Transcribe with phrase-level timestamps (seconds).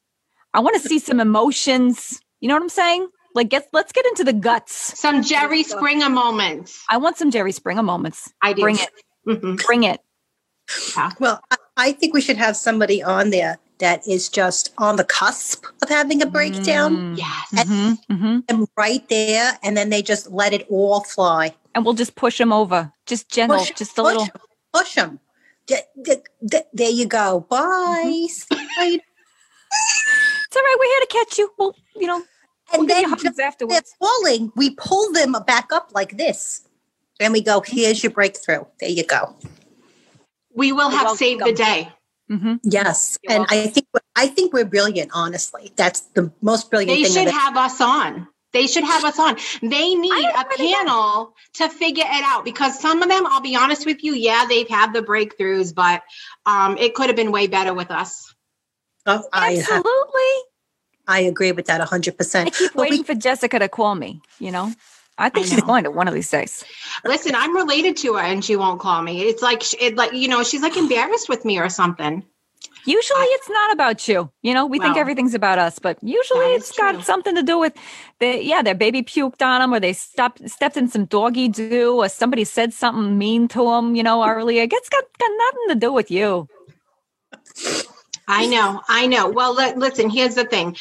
[0.54, 2.20] I want to see some emotions.
[2.42, 3.08] You know what I'm saying?
[3.34, 5.00] Like get let's get into the guts.
[5.00, 6.84] Some Jerry Springer moments.
[6.90, 8.34] I want some Jerry Springer moments.
[8.42, 8.64] I do.
[8.64, 8.90] Bring it.
[9.26, 9.66] Mhm.
[9.66, 10.02] Bring it.
[11.22, 15.04] Well, I, I think we should have somebody on there that is just on the
[15.04, 17.18] cusp of having a breakdown, Mm.
[17.18, 17.66] Yes.
[17.68, 18.44] Mhm, mhm.
[18.48, 21.54] and right there, and then they just let it all fly.
[21.76, 22.92] And we'll just push them over.
[23.06, 23.58] Just gentle.
[23.60, 24.24] Push- just a push little.
[24.24, 24.30] 'em,
[24.74, 25.20] push them.
[26.74, 27.46] there you go.
[27.50, 28.28] Bye.
[28.30, 29.02] Slide.
[30.48, 30.76] It's all right.
[30.80, 31.50] We're here to catch you.
[31.58, 32.18] Well, you know,
[32.74, 33.94] we'll and you then hugs they're afterwards.
[34.00, 34.52] falling.
[34.58, 36.68] We pull them back up like this,
[37.22, 37.62] and we go.
[37.62, 38.66] Here's your breakthrough.
[38.82, 39.34] There you go.
[40.54, 41.66] We will You're have saved the welcome.
[41.66, 41.90] day.
[42.32, 45.12] Hmm Yes, You're and I think I think we're brilliant.
[45.14, 47.04] Honestly, that's the most brilliant thing.
[47.04, 47.26] They thing.
[47.28, 48.28] should have us on.
[48.54, 49.38] They should have us on.
[49.62, 53.40] They need a know where panel to figure it out because some of them, I'll
[53.42, 56.02] be honest with you, yeah, they've had the breakthroughs, but
[56.46, 58.34] um, it could have been way better with us.
[59.06, 60.34] Oh, I have, Absolutely.
[61.08, 62.46] I agree with that 100%.
[62.46, 64.74] I keep But we- waiting for Jessica to call me, you know?
[65.22, 66.64] I think I she's going to one of these days.
[67.06, 69.22] Listen, I'm related to her and she won't call me.
[69.22, 72.24] It's like, it like, you know, she's like embarrassed with me or something.
[72.86, 74.32] Usually it's not about you.
[74.42, 77.02] You know, we think everything's about us, but usually it's got true.
[77.04, 77.76] something to do with
[78.20, 81.98] the yeah, their baby puked on them or they stopped stepped in some doggy do
[81.98, 84.64] or somebody said something mean to them, you know, earlier.
[84.64, 86.48] It's got got nothing to do with you.
[88.28, 89.30] I know, I know.
[89.30, 90.78] Well, li- listen, here's the thing.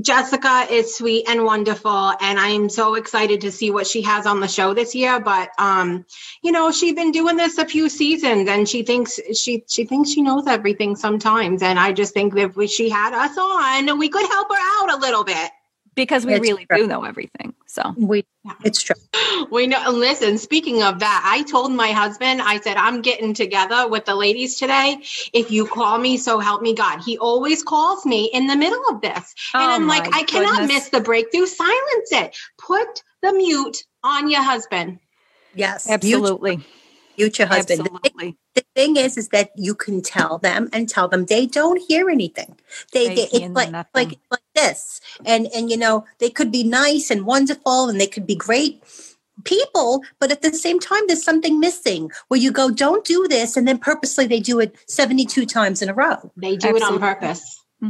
[0.00, 4.40] Jessica is sweet and wonderful, and I'm so excited to see what she has on
[4.40, 5.20] the show this year.
[5.20, 6.06] But um,
[6.42, 10.10] you know, she's been doing this a few seasons, and she thinks she she thinks
[10.10, 11.62] she knows everything sometimes.
[11.62, 14.94] And I just think that if she had us on, we could help her out
[14.94, 15.50] a little bit.
[15.94, 16.78] Because we It's really true.
[16.78, 17.54] do know everything.
[17.66, 18.24] So We,
[18.64, 18.96] it's true.
[19.50, 19.90] We know.
[19.90, 24.14] Listen, speaking of that, I told my husband, I said, I'm getting together with the
[24.14, 24.98] ladies today.
[25.32, 27.00] If you call me, so help me God.
[27.02, 29.34] He always calls me in the middle of this.
[29.54, 31.46] And Oh I'm like, my I cannot miss the breakthrough.
[31.46, 32.36] Silence it.
[32.58, 34.98] Put the mute on your husband.
[35.54, 35.88] Yes.
[35.88, 36.66] absolutely, Mute
[37.16, 37.80] Future husband.
[37.80, 38.36] The thing- absolutely.
[38.54, 42.08] the thing is is that you can tell them and tell them they don't hear
[42.10, 42.56] anything
[42.92, 43.90] they, They they hear it's like nothing.
[43.94, 48.06] like like this and and you know they could be nice and wonderful and they
[48.14, 48.82] could be great
[49.44, 53.56] people but at the same time there's something missing where you go don't do this
[53.56, 56.98] and then purposely they do it 72 times in a row They do it on
[57.00, 57.42] purpose.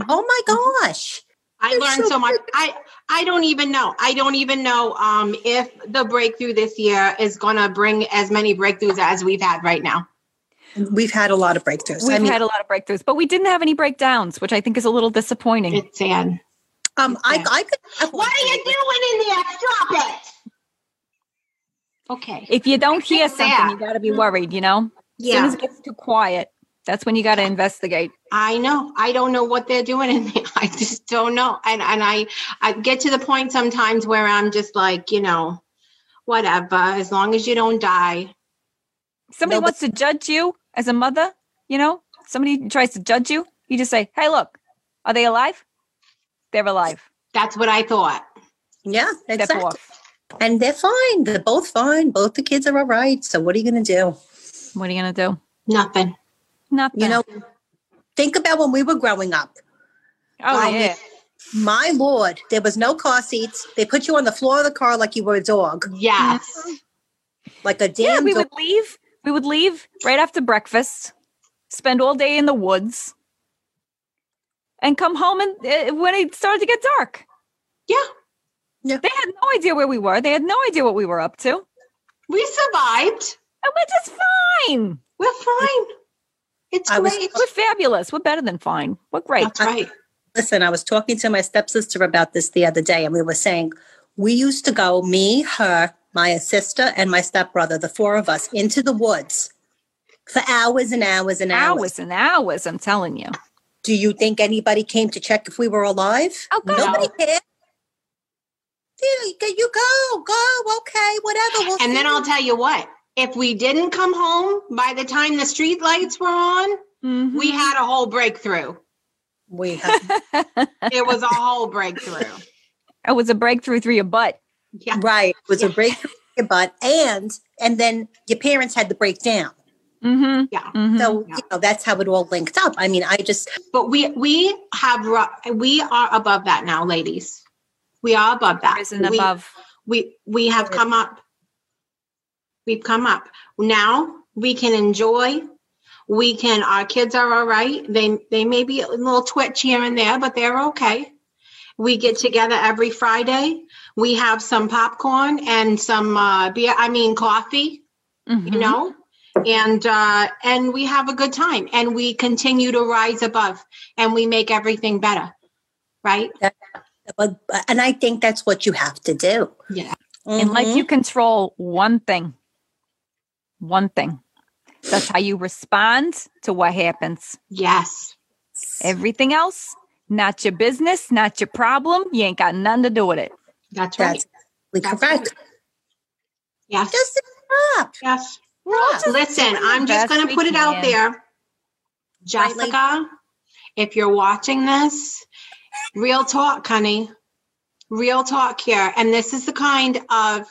[0.08, 1.22] oh my gosh
[1.60, 2.40] I They're learned so so much.
[2.54, 2.74] I
[3.10, 3.94] I don't even know.
[3.98, 8.30] I don't even know um, if the breakthrough this year is going to bring as
[8.30, 10.08] many breakthroughs as we've had right now.
[10.90, 13.16] we've had a lot of breakthroughs We've i mean had a lot of breakthroughs, but
[13.16, 15.74] we didn't have any breakdowns, which I think is a little disappointing.
[15.74, 16.40] It's sad.
[17.00, 19.45] Um i i could What are you doing in there?
[19.59, 20.26] Stop it.
[22.11, 22.47] Okay.
[22.50, 23.71] if you don't hear something, that.
[23.71, 24.52] you got to be worried.
[24.52, 24.90] You know,
[25.21, 26.49] as soon as it gets too quiet,
[26.85, 28.11] that's when you got to investigate.
[28.33, 28.92] I know.
[28.97, 30.42] I don't know what they're doing in there.
[30.57, 31.59] I just don't know.
[31.64, 32.26] And and I
[32.61, 35.62] I get to the point sometimes where I'm just like, you know,
[36.25, 36.75] whatever.
[36.76, 38.35] As long as you don't die.
[39.33, 41.33] Somebody No, but- wants to judge you as a mother.
[41.69, 43.47] You know, somebody tries to judge you.
[43.69, 44.59] You just say, "Hey, look,
[45.04, 45.64] are they alive?
[46.52, 47.00] They're alive.
[47.35, 48.25] That's what I thought.
[48.85, 49.64] yeah Step exactly.
[49.64, 49.87] off."
[50.40, 53.59] and they're fine they're both fine both the kids are all right so what are
[53.59, 54.16] you going to do
[54.75, 55.38] What are you gonna do?
[55.66, 56.14] Nothing.
[56.71, 57.00] Nothing.
[57.02, 57.23] you know
[58.16, 59.50] think about when we were growing up
[60.42, 60.95] Oh um, yeah.
[61.52, 63.66] My lord, there was no car seats.
[63.76, 66.45] They put you on the floor of the car like you were a dog, Yes.
[67.64, 68.47] like a damn Yeah, we dog.
[68.50, 68.99] would leave.
[69.25, 71.12] We would leave right after breakfast,
[71.71, 73.14] spend all day in the woods,
[74.82, 77.25] and come home and uh, when it started to get dark.
[77.88, 77.96] Yeah.
[78.84, 78.96] yeah.
[78.99, 80.20] They had no idea where we were.
[80.20, 81.66] They had no idea what we were up to.
[82.28, 83.37] We survived.
[83.64, 84.18] And we're just
[84.68, 84.99] fine.
[85.18, 85.87] We're fine.
[86.72, 87.30] It's I was- great.
[87.34, 88.12] We're fabulous.
[88.12, 88.96] We're better than fine.
[89.12, 89.44] We're great.
[89.44, 89.90] That's right.
[90.37, 93.34] Listen, I was talking to my stepsister about this the other day, and we were
[93.34, 93.72] saying
[94.16, 98.49] we used to go, me, her, my sister, and my stepbrother, the four of us,
[98.52, 99.52] into the woods
[100.28, 101.80] for hours and hours and hours.
[101.80, 103.26] Hours and hours, I'm telling you.
[103.82, 106.49] Do you think anybody came to check if we were alive?
[106.52, 107.26] Oh, God, Nobody no.
[107.26, 107.42] cared.
[109.02, 111.54] You you go, go, okay, whatever.
[111.60, 112.10] We'll And then see.
[112.10, 116.20] I'll tell you what, if we didn't come home by the time the street lights
[116.20, 117.32] were on, Mhm.
[117.38, 118.76] we had a whole breakthrough.
[119.49, 120.00] we have
[120.92, 122.37] It was a whole breakthrough.
[123.08, 124.38] it was a breakthrough through your butt.
[124.72, 124.99] Yeah.
[125.02, 125.30] right.
[125.30, 125.72] It was a Yeah.
[125.72, 129.52] breakthrough, in your butt, and and then your parents had to break down.
[130.04, 130.45] Mm-hmm.
[130.50, 130.71] Yeah.
[130.75, 130.99] Mhm.
[130.99, 131.37] So Yeah.
[131.37, 132.75] you know that's how it all linked up.
[132.78, 135.04] I mean, I just But we we have
[135.54, 137.42] we are above that now, ladies.
[138.02, 138.76] We are above that.
[138.78, 139.49] risen we, above.
[139.87, 141.21] we we have come up.
[142.66, 143.28] We've come up.
[143.59, 145.42] Now we can enjoy.
[146.09, 146.62] We can.
[146.62, 147.85] Our kids are all right.
[147.92, 151.12] They they may be a little twitch here and there, but they're okay.
[151.76, 153.62] We get together every Friday.
[153.97, 156.75] We have some popcorn and some uh, beer.
[156.76, 157.83] I mean coffee.
[158.28, 158.52] Mhm.
[158.54, 158.95] You know.
[159.47, 163.64] And uh, and we have a good time, and we continue to rise above,
[163.97, 165.35] and we make everything better,
[166.04, 166.30] right?
[167.16, 169.50] but and I think that's what you have to do.
[169.68, 169.94] Yeah.
[170.26, 172.35] In life, you control one thing.
[173.59, 174.20] One thing.
[174.90, 177.38] That's how you respond to what happens.
[177.49, 178.16] Yes.
[178.82, 179.75] Everything else,
[180.09, 182.04] not your business, not your problem.
[182.12, 183.32] You ain't got nothing to do with it.
[183.73, 184.25] That's right.
[184.73, 185.35] that's That's correct.
[186.68, 186.92] Yes.
[186.92, 187.20] Just
[187.75, 187.94] stop.
[188.02, 188.38] Yes.
[188.68, 189.12] Stop.
[189.12, 191.24] Listen, I'm just going to put it out there.
[192.24, 193.06] Jessica,
[193.76, 195.24] if you're watching this,
[195.94, 197.10] real talk, honey.
[197.88, 198.92] Real talk here.
[198.96, 200.46] And this is the kind of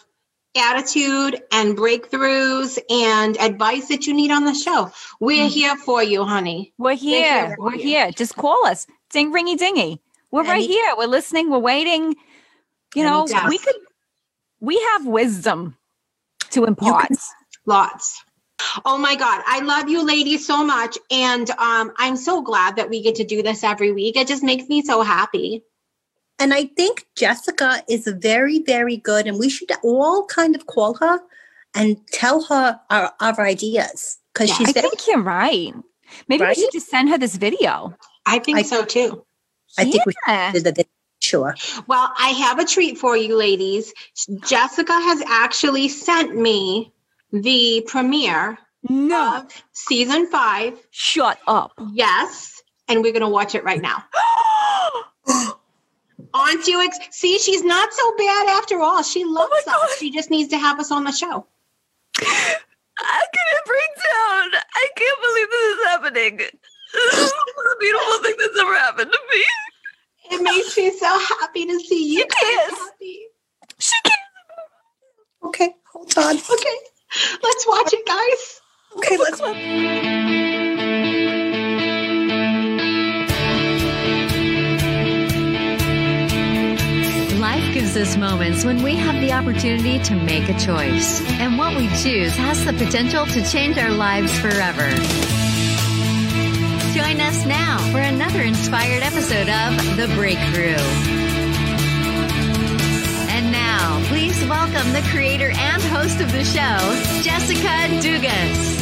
[0.58, 4.92] attitude and breakthroughs and advice that you need on the show.
[5.22, 5.50] We're Mm.
[5.50, 6.74] here for you, honey.
[6.78, 7.48] We're here.
[7.48, 7.56] here.
[7.60, 8.12] We're here.
[8.12, 8.88] Just call us.
[9.12, 10.02] Ding ringy dingy.
[10.32, 10.94] We're right Any- here.
[10.98, 11.50] We're listening.
[11.50, 12.16] We're waiting.
[12.96, 13.50] You know, Anytime.
[13.50, 13.76] we could
[14.60, 15.78] we have wisdom
[16.50, 17.12] to impart.
[17.70, 18.24] Lots.
[18.84, 19.44] Oh my God.
[19.46, 20.98] I love you ladies so much.
[21.12, 24.18] And um, I'm so glad that we get to do this every week.
[24.18, 25.64] It just makes me so happy.
[26.40, 30.96] And I think Jessica is very, very good, and we should all kind of call
[30.96, 31.20] her
[31.76, 35.74] and tell her our, our ideas because Yeah, she's I very think you're right.
[36.28, 36.58] Maybe Right?
[36.58, 37.94] we should just send her this video.
[38.26, 39.24] I think I- so too.
[39.78, 40.52] I think we Yeah.
[40.54, 40.90] did the video.
[41.22, 41.54] Sure.
[41.86, 43.94] Well, I have a treat for you, ladies.
[44.48, 46.92] Jessica has actually sent me
[47.32, 48.58] the premiere
[48.90, 49.38] No.
[49.40, 50.80] of season five.
[50.92, 51.74] Shut up.
[51.94, 52.62] Yes.
[52.88, 54.04] And we're going to watch it right now.
[56.34, 56.82] Aren't you?
[56.84, 59.02] Ex- See, she's not so bad after all.
[59.04, 59.98] She oh loves Oh us.
[59.98, 61.46] She just needs to have us on the show.
[62.22, 64.62] I'm gonna break down.
[64.76, 66.42] I can't believe this is happening.
[66.92, 69.44] This is the most beautiful thing that's ever happened to me.
[70.32, 72.26] It makes me so happy to see you.
[72.40, 72.72] She is.
[72.80, 73.20] happy.
[73.78, 74.20] She can't.
[75.46, 76.36] Okay, hold on.
[76.38, 76.76] Okay,
[77.44, 78.62] let's watch it, guys.
[78.98, 79.42] Okay, let's.
[79.42, 79.56] Watch.
[87.40, 91.22] Life gives us moments when we have the opportunity to make a choice.
[91.40, 94.90] And what we choose has the potential to change our lives forever.
[96.94, 101.29] Join us now for another inspired episode of The Breakthrough.
[104.06, 108.79] Please welcome the creator and host of the show, Jessica Dugas.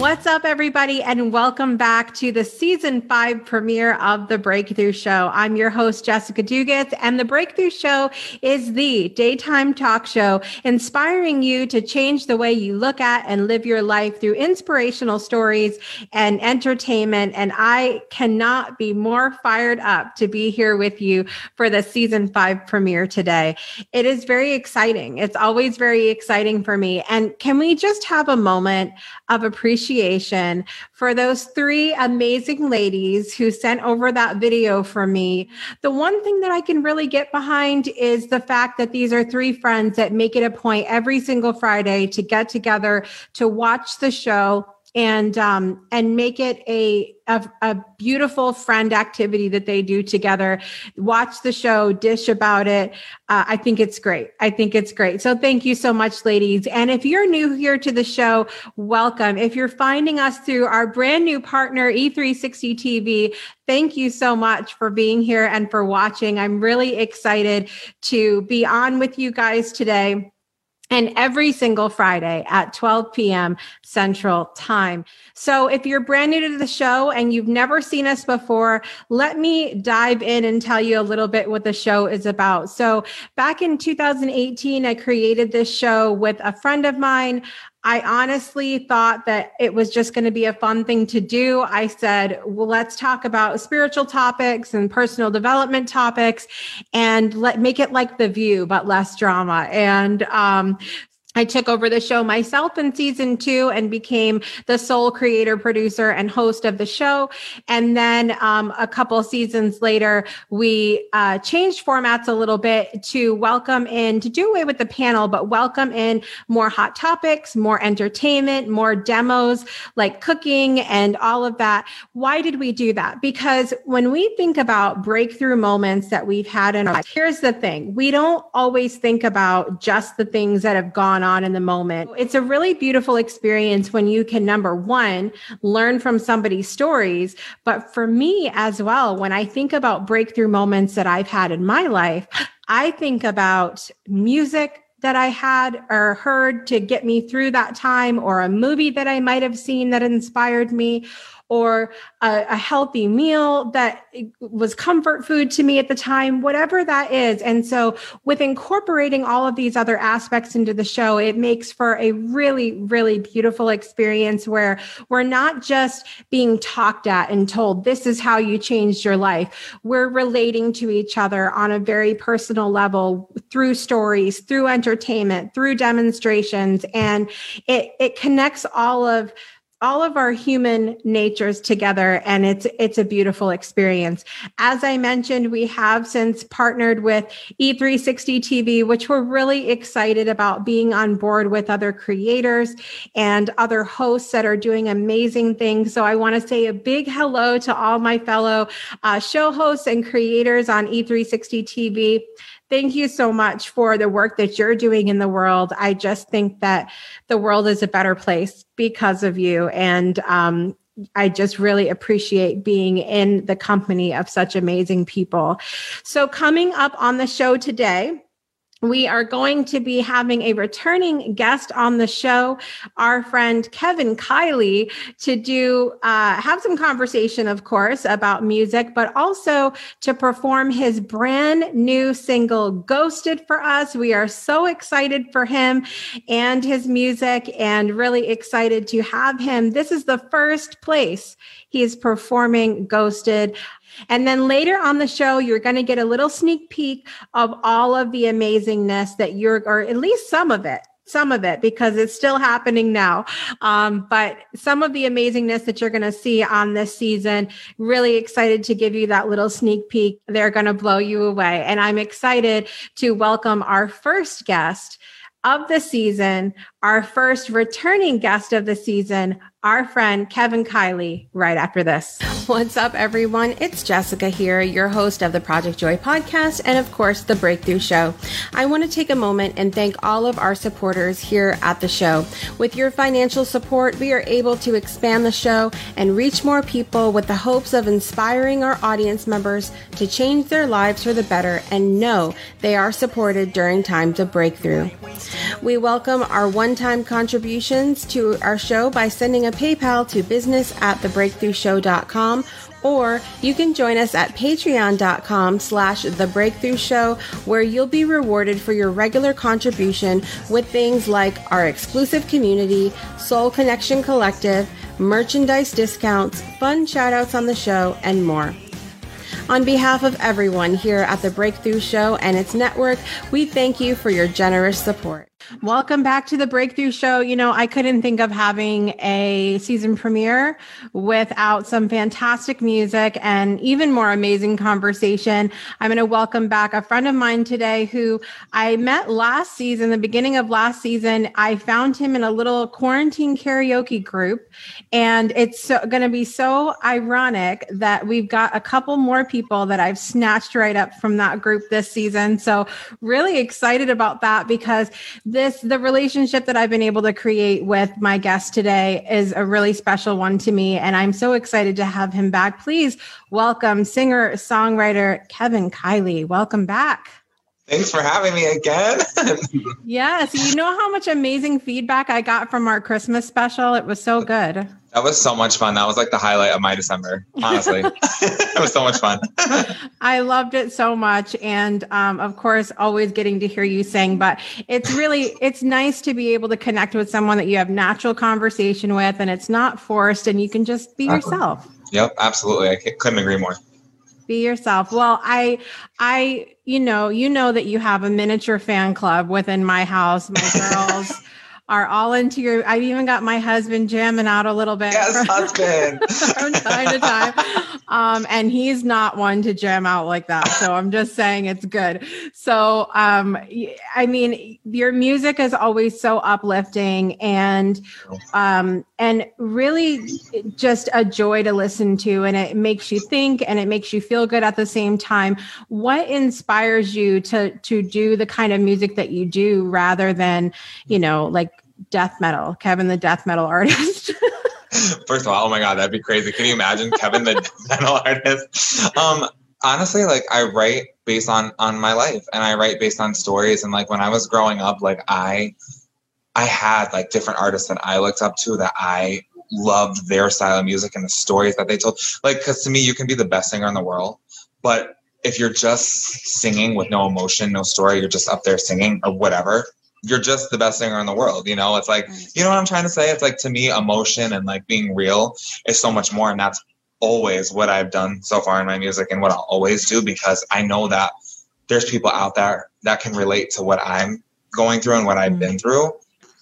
[0.00, 5.30] What's up, everybody, and welcome back to the season five premiere of The Breakthrough Show.
[5.34, 11.42] I'm your host, Jessica Dugas, and The Breakthrough Show is the daytime talk show inspiring
[11.42, 15.78] you to change the way you look at and live your life through inspirational stories
[16.14, 17.34] and entertainment.
[17.36, 21.26] And I cannot be more fired up to be here with you
[21.56, 23.54] for the season five premiere today.
[23.92, 25.18] It is very exciting.
[25.18, 27.04] It's always very exciting for me.
[27.10, 28.94] And can we just have a moment
[29.28, 29.89] of appreciation
[30.92, 35.48] for those three amazing ladies who sent over that video for me.
[35.82, 39.24] The one thing that I can really get behind is the fact that these are
[39.24, 43.04] three friends that make it a point every single Friday to get together
[43.34, 49.48] to watch the show and um, and make it a, a a beautiful friend activity
[49.48, 50.60] that they do together.
[50.96, 52.92] Watch the show, dish about it.
[53.28, 54.30] Uh, I think it's great.
[54.40, 55.22] I think it's great.
[55.22, 56.66] So thank you so much, ladies.
[56.66, 59.38] And if you're new here to the show, welcome.
[59.38, 63.34] If you're finding us through our brand new partner, E360 TV,
[63.68, 66.38] thank you so much for being here and for watching.
[66.38, 67.68] I'm really excited
[68.02, 70.32] to be on with you guys today
[70.90, 73.56] and every single Friday at 12 p.m.
[73.82, 75.04] Central Time.
[75.34, 79.38] So if you're brand new to the show and you've never seen us before, let
[79.38, 82.70] me dive in and tell you a little bit what the show is about.
[82.70, 83.04] So
[83.36, 87.42] back in 2018, I created this show with a friend of mine.
[87.82, 91.62] I honestly thought that it was just going to be a fun thing to do.
[91.62, 96.46] I said, well, let's talk about spiritual topics and personal development topics
[96.92, 99.66] and let make it like the view, but less drama.
[99.70, 100.78] And um,
[101.40, 106.10] I took over the show myself in season two and became the sole creator, producer,
[106.10, 107.30] and host of the show.
[107.66, 113.34] And then um, a couple seasons later, we uh, changed formats a little bit to
[113.34, 117.82] welcome in, to do away with the panel, but welcome in more hot topics, more
[117.82, 119.64] entertainment, more demos
[119.96, 121.88] like cooking and all of that.
[122.12, 123.22] Why did we do that?
[123.22, 127.54] Because when we think about breakthrough moments that we've had in our life, here's the
[127.54, 131.60] thing we don't always think about just the things that have gone on in the
[131.60, 132.10] moment.
[132.16, 137.36] It's a really beautiful experience when you can, number one, learn from somebody's stories.
[137.64, 141.64] But for me as well, when I think about breakthrough moments that I've had in
[141.64, 142.26] my life,
[142.68, 148.18] I think about music that I had or heard to get me through that time,
[148.18, 151.06] or a movie that I might have seen that inspired me,
[151.50, 151.90] or
[152.22, 154.06] a, a, healthy meal that
[154.38, 157.42] was comfort food to me at the time, whatever that is.
[157.42, 161.96] And so, with incorporating all of these other aspects into the show, it makes for
[161.96, 168.06] a really, really beautiful experience where we're not just being talked at and told, this
[168.06, 169.76] is how you changed your life.
[169.82, 175.74] We're relating to each other on a very personal level through stories, through entertainment, through
[175.74, 176.84] demonstrations.
[176.94, 177.28] And
[177.66, 179.32] it, it connects all of
[179.82, 184.24] all of our human natures together and it's it's a beautiful experience.
[184.58, 187.24] As i mentioned we have since partnered with
[187.60, 192.74] e360 tv which we're really excited about being on board with other creators
[193.14, 195.94] and other hosts that are doing amazing things.
[195.94, 198.68] So i want to say a big hello to all my fellow
[199.02, 202.20] uh, show hosts and creators on e360 tv
[202.70, 205.72] thank you so much for the work that you're doing in the world.
[205.78, 206.90] I just think that
[207.26, 209.68] the world is a better place because of you.
[209.68, 210.76] And um,
[211.16, 215.58] I just really appreciate being in the company of such amazing people.
[216.04, 218.22] So, coming up on the show today,
[218.82, 222.58] we are going to be having a returning guest on the show,
[222.96, 229.14] our friend Kevin Kiley, to do uh, have some conversation, of course, about music, but
[229.14, 233.94] also to perform his brand new single "Ghosted" for us.
[233.94, 235.84] We are so excited for him
[236.28, 239.72] and his music, and really excited to have him.
[239.72, 241.36] This is the first place
[241.68, 243.56] he is performing "Ghosted."
[244.08, 247.54] And then later on the show, you're going to get a little sneak peek of
[247.62, 251.60] all of the amazingness that you're, or at least some of it, some of it
[251.60, 253.24] because it's still happening now.
[253.60, 257.48] Um, but some of the amazingness that you're going to see on this season,
[257.78, 260.20] really excited to give you that little sneak peek.
[260.28, 261.64] They're going to blow you away.
[261.64, 264.98] And I'm excited to welcome our first guest
[265.42, 271.58] of the season, our first returning guest of the season, our friend Kevin Kiley right
[271.58, 272.18] after this.
[272.46, 273.54] What's up, everyone?
[273.60, 277.78] It's Jessica here, your host of the Project Joy podcast and, of course, the Breakthrough
[277.78, 278.14] Show.
[278.54, 281.88] I want to take a moment and thank all of our supporters here at the
[281.88, 282.24] show.
[282.56, 287.12] With your financial support, we are able to expand the show and reach more people
[287.12, 291.62] with the hopes of inspiring our audience members to change their lives for the better
[291.70, 294.88] and know they are supported during times of breakthrough.
[295.62, 300.74] We welcome our one time contributions to our show by sending a PayPal to business
[300.80, 302.44] at thebreakthroughshow.com
[302.82, 308.60] or you can join us at patreon.com slash the breakthrough show where you'll be rewarded
[308.60, 316.42] for your regular contribution with things like our exclusive community soul connection collective merchandise discounts
[316.58, 318.54] fun shoutouts on the show and more.
[319.48, 322.98] On behalf of everyone here at the breakthrough show and its network
[323.30, 325.29] we thank you for your generous support
[325.62, 327.20] Welcome back to the Breakthrough Show.
[327.20, 330.58] You know, I couldn't think of having a season premiere
[330.92, 335.50] without some fantastic music and even more amazing conversation.
[335.80, 338.20] I'm going to welcome back a friend of mine today who
[338.52, 341.30] I met last season, the beginning of last season.
[341.34, 344.48] I found him in a little quarantine karaoke group.
[344.92, 349.66] And it's so, going to be so ironic that we've got a couple more people
[349.66, 352.38] that I've snatched right up from that group this season.
[352.38, 352.66] So,
[353.00, 354.90] really excited about that because
[355.32, 359.44] this the relationship that I've been able to create with my guest today is a
[359.44, 362.62] really special one to me and I'm so excited to have him back.
[362.62, 362.96] Please
[363.30, 366.26] welcome singer songwriter Kevin Kiley.
[366.26, 367.08] Welcome back.
[367.66, 369.00] Thanks for having me again.
[369.84, 373.74] yes, you know how much amazing feedback I got from our Christmas special?
[373.74, 374.68] It was so good.
[374.92, 375.74] That was so much fun.
[375.74, 377.80] That was like the highlight of my December, honestly.
[377.84, 379.20] it was so much fun.
[380.00, 381.36] I loved it so much.
[381.40, 384.18] And um, of course, always getting to hear you sing.
[384.18, 387.70] But it's really, it's nice to be able to connect with someone that you have
[387.70, 391.68] natural conversation with and it's not forced and you can just be yourself.
[391.92, 392.70] Yep, absolutely.
[392.70, 393.56] I couldn't agree more
[394.26, 395.58] be yourself well i
[395.98, 400.30] i you know you know that you have a miniature fan club within my house
[400.30, 401.20] my girls
[401.70, 402.66] are all into your.
[402.66, 404.92] I've even got my husband jamming out a little bit.
[404.92, 406.00] Yes, from, husband.
[406.10, 407.32] from time to time,
[407.88, 410.48] um, and he's not one to jam out like that.
[410.48, 412.04] So I'm just saying it's good.
[412.34, 413.38] So um,
[413.94, 417.80] I mean, your music is always so uplifting and
[418.34, 420.06] um, and really
[420.56, 424.00] just a joy to listen to, and it makes you think and it makes you
[424.00, 425.38] feel good at the same time.
[425.68, 430.52] What inspires you to to do the kind of music that you do rather than
[430.86, 431.50] you know like
[431.88, 434.12] death metal, Kevin the death metal artist.
[435.08, 436.30] First of all, oh my god, that'd be crazy.
[436.30, 438.96] Can you imagine Kevin the death metal artist?
[438.98, 439.26] Um,
[439.64, 443.64] honestly, like I write based on on my life, and I write based on stories.
[443.64, 445.54] And like when I was growing up, like I
[446.34, 450.58] I had like different artists that I looked up to that I loved their style
[450.58, 451.98] of music and the stories that they told.
[452.22, 454.18] Like, because to me, you can be the best singer in the world,
[454.62, 455.90] but if you're just
[456.26, 459.66] singing with no emotion, no story, you're just up there singing or whatever,
[460.02, 461.46] you're just the best singer in the world.
[461.46, 463.10] You know, it's like, you know what I'm trying to say?
[463.10, 466.30] It's like to me, emotion and like being real is so much more.
[466.30, 466.62] And that's
[467.00, 470.46] always what I've done so far in my music and what I'll always do because
[470.50, 471.12] I know that
[471.68, 475.38] there's people out there that can relate to what I'm going through and what I've
[475.38, 475.58] been mm-hmm.
[475.58, 475.92] through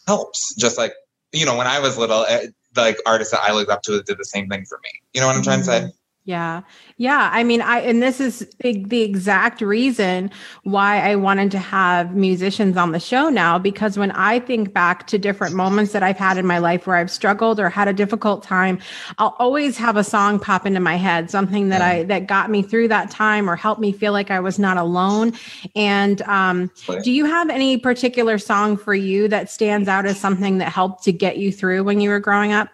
[0.09, 0.55] helps.
[0.57, 0.95] Just like,
[1.33, 4.19] you know, when I was little, eh, like artists that I looked up to did
[4.19, 4.91] the same thing for me.
[5.13, 5.91] You know what I'm trying to say?
[6.29, 6.61] Yeah.
[6.99, 7.31] Yeah.
[7.33, 10.31] I mean, I, and this is the exact reason
[10.63, 15.07] why I wanted to have musicians on the show now, because when I think back
[15.07, 17.95] to different moments that I've had in my life where I've struggled or had a
[17.95, 18.79] difficult time,
[19.17, 22.61] I'll always have a song pop into my head, something that I, that got me
[22.61, 25.33] through that time or helped me feel like I was not alone.
[25.75, 26.71] And, um,
[27.05, 31.05] do you have any particular song for you that stands out as something that helped
[31.05, 32.69] to get you through when you were growing up?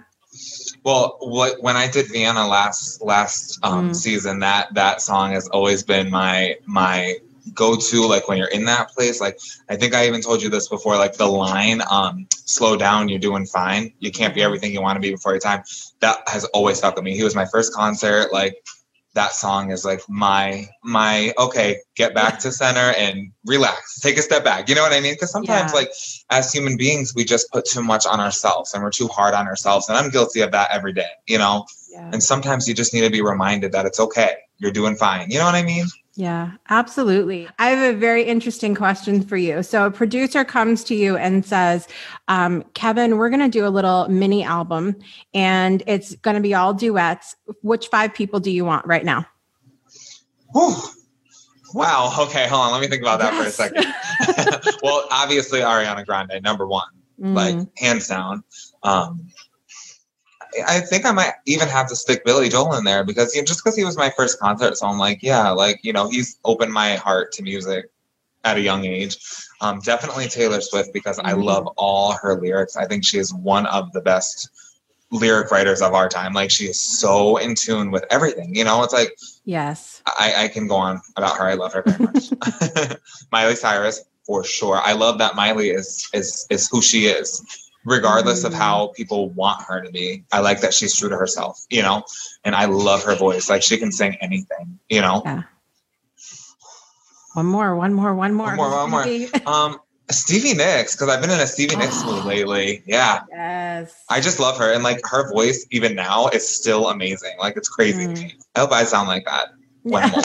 [0.85, 3.97] Well, what, when I did Vienna last last um, mm.
[3.97, 7.17] season, that that song has always been my my
[7.53, 9.21] go to like when you're in that place.
[9.21, 10.97] Like I think I even told you this before.
[10.97, 13.93] Like the line, um, "Slow down, you're doing fine.
[13.99, 15.63] You can't be everything you want to be before your time."
[16.01, 17.17] That has always stuck with me.
[17.17, 18.31] He was my first concert.
[18.31, 18.63] Like
[19.15, 24.23] that song is like my my okay get back to center and relax take a
[24.23, 24.69] step back.
[24.69, 25.15] You know what i mean?
[25.15, 25.79] Because sometimes Yeah.
[25.81, 25.91] like
[26.31, 29.47] as human beings we just put too much on ourselves and we're too hard on
[29.47, 31.65] ourselves and i'm guilty of that every day you know?
[31.93, 32.11] Yeah.
[32.13, 34.35] and sometimes you just need to be reminded that it's okay.
[34.59, 35.31] You're doing fine.
[35.31, 37.49] You know what i mean Yeah, absolutely.
[37.59, 39.65] I have a very interesting question for you.
[39.65, 41.89] So, a producer comes to you and says,
[42.29, 44.95] um, Kevin, we're going to do a little mini album
[45.33, 47.35] and it's going to be all duets.
[47.63, 49.27] Which five people do you want right now?
[50.53, 50.77] Whew.
[51.75, 53.85] wow okay hold on let me think about that for a second
[54.85, 56.87] well obviously ariana grande number one
[57.19, 58.43] like Mm, hands down.
[58.83, 59.29] Um,
[60.67, 63.47] I think I might even have to stick Billy Joel in there because you know,
[63.47, 66.39] just because he was my first concert, so I'm like, yeah, like you know, he's
[66.45, 67.91] opened my heart to music
[68.45, 69.17] at a young age.
[69.61, 71.45] Um, definitely Taylor Swift because I Mhm.
[71.45, 72.77] love all her lyrics.
[72.77, 74.49] I think she is one of the best
[75.11, 76.33] lyric writers of our time.
[76.33, 78.55] Like she is so in tune with everything.
[78.55, 80.03] You know, it's like yes.
[80.07, 81.45] I, I can go on about her.
[81.45, 82.99] I love her very much.
[83.33, 84.77] Miley Cyrus, for sure.
[84.77, 87.43] I love that Miley is is is who she is,
[87.85, 90.25] regardless of how people want her to be.
[90.33, 92.05] I like that she's true to herself, you know.
[92.45, 93.49] And I love her voice.
[93.51, 95.23] Like she can sing anything, you know.
[97.35, 98.47] One more, one more, one more.
[98.47, 99.07] One more, one more.
[99.47, 99.79] Um,
[100.11, 102.83] Stevie Nicks, because I've been in a Stevie Nicks mood lately.
[102.87, 104.05] Yeah, yes.
[104.09, 107.37] I just love her, and like her voice, even now, is still amazing.
[107.39, 108.35] Like it's crazy Mm.
[108.55, 109.49] I hope I sound like that
[109.85, 110.23] when I'm